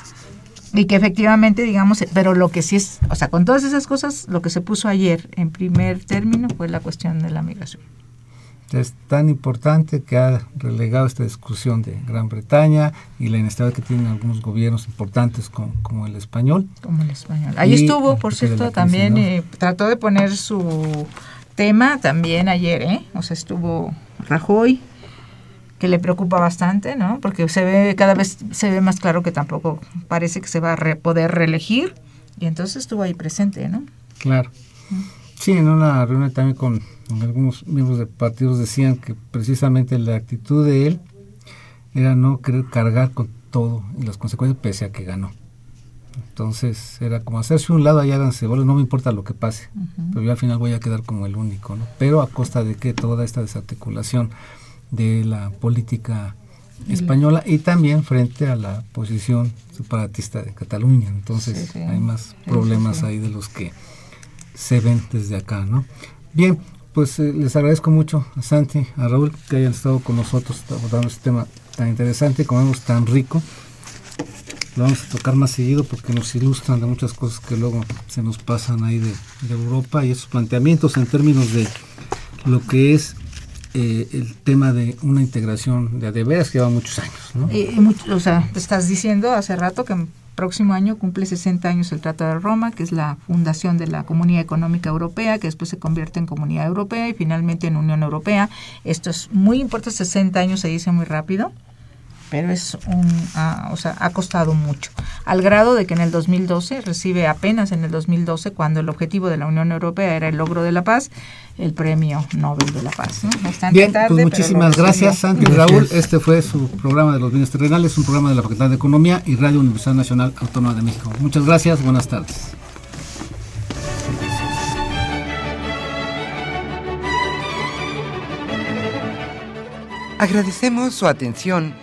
[0.74, 4.26] y que efectivamente, digamos, pero lo que sí es, o sea, con todas esas cosas,
[4.28, 7.82] lo que se puso ayer en primer término fue la cuestión de la migración
[8.74, 13.82] es tan importante que ha relegado esta discusión de Gran Bretaña y la inestabilidad que
[13.82, 16.67] tienen algunos gobiernos importantes como, el español.
[16.82, 17.53] Como el español.
[17.57, 21.07] Ahí estuvo, por cierto, también eh, trató de poner su
[21.55, 23.05] tema también ayer, ¿eh?
[23.13, 23.93] O sea, estuvo
[24.28, 24.82] Rajoy,
[25.80, 27.19] que le preocupa bastante, ¿no?
[27.21, 30.74] Porque se ve, cada vez se ve más claro que tampoco parece que se va
[30.74, 31.93] a poder reelegir
[32.39, 33.84] y entonces estuvo ahí presente, ¿no?
[34.17, 34.49] Claro.
[34.89, 34.95] Sí,
[35.52, 36.82] en una reunión también con
[37.22, 41.00] algunos miembros de partidos decían que precisamente la actitud de él
[41.94, 45.32] era no querer cargar con todo y las consecuencias pese a que ganó.
[46.30, 49.70] Entonces era como hacerse un lado y háganse bueno, no me importa lo que pase,
[50.12, 51.86] pero yo al final voy a quedar como el único, ¿no?
[52.00, 54.30] Pero a costa de que toda esta desarticulación
[54.91, 56.36] de la política
[56.88, 61.10] española y también frente a la posición separatista de Cataluña.
[61.10, 63.72] Entonces hay más problemas ahí de los que
[64.54, 65.86] se ven desde acá, ¿no?
[66.34, 66.60] Bien,
[66.93, 71.08] pues eh, les agradezco mucho a Santi, a Raúl, que hayan estado con nosotros abordando
[71.08, 73.41] este tema tan interesante, como vemos, tan rico.
[74.76, 78.24] Lo vamos a tocar más seguido porque nos ilustran de muchas cosas que luego se
[78.24, 79.14] nos pasan ahí de,
[79.49, 81.68] Europa y esos planteamientos en términos de
[82.45, 83.16] lo que es
[83.76, 87.32] eh, el tema de una integración de adeveras que lleva muchos años.
[87.36, 87.49] ¿no?
[88.16, 89.95] o sea, estás diciendo hace rato que
[90.36, 94.04] próximo año cumple 60 años el Tratado de Roma, que es la fundación de la
[94.04, 98.50] Comunidad Económica Europea, que después se convierte en Comunidad Europea y finalmente en Unión Europea.
[98.84, 101.52] Esto es muy importante, 60 años se dice muy rápido
[102.34, 104.90] pero es un, ah, o sea, ha costado mucho,
[105.24, 109.30] al grado de que en el 2012 recibe apenas en el 2012, cuando el objetivo
[109.30, 111.12] de la Unión Europea era el logro de la paz,
[111.60, 113.22] el premio Nobel de la Paz.
[113.72, 115.88] Bien, pues muchísimas gracias, Santi Raúl.
[115.92, 119.22] Este fue su programa de los bienes terrenales, un programa de la Facultad de Economía
[119.28, 121.12] y Radio Universidad Nacional Autónoma de México.
[121.20, 122.48] Muchas gracias, buenas tardes.
[130.18, 131.83] Agradecemos su atención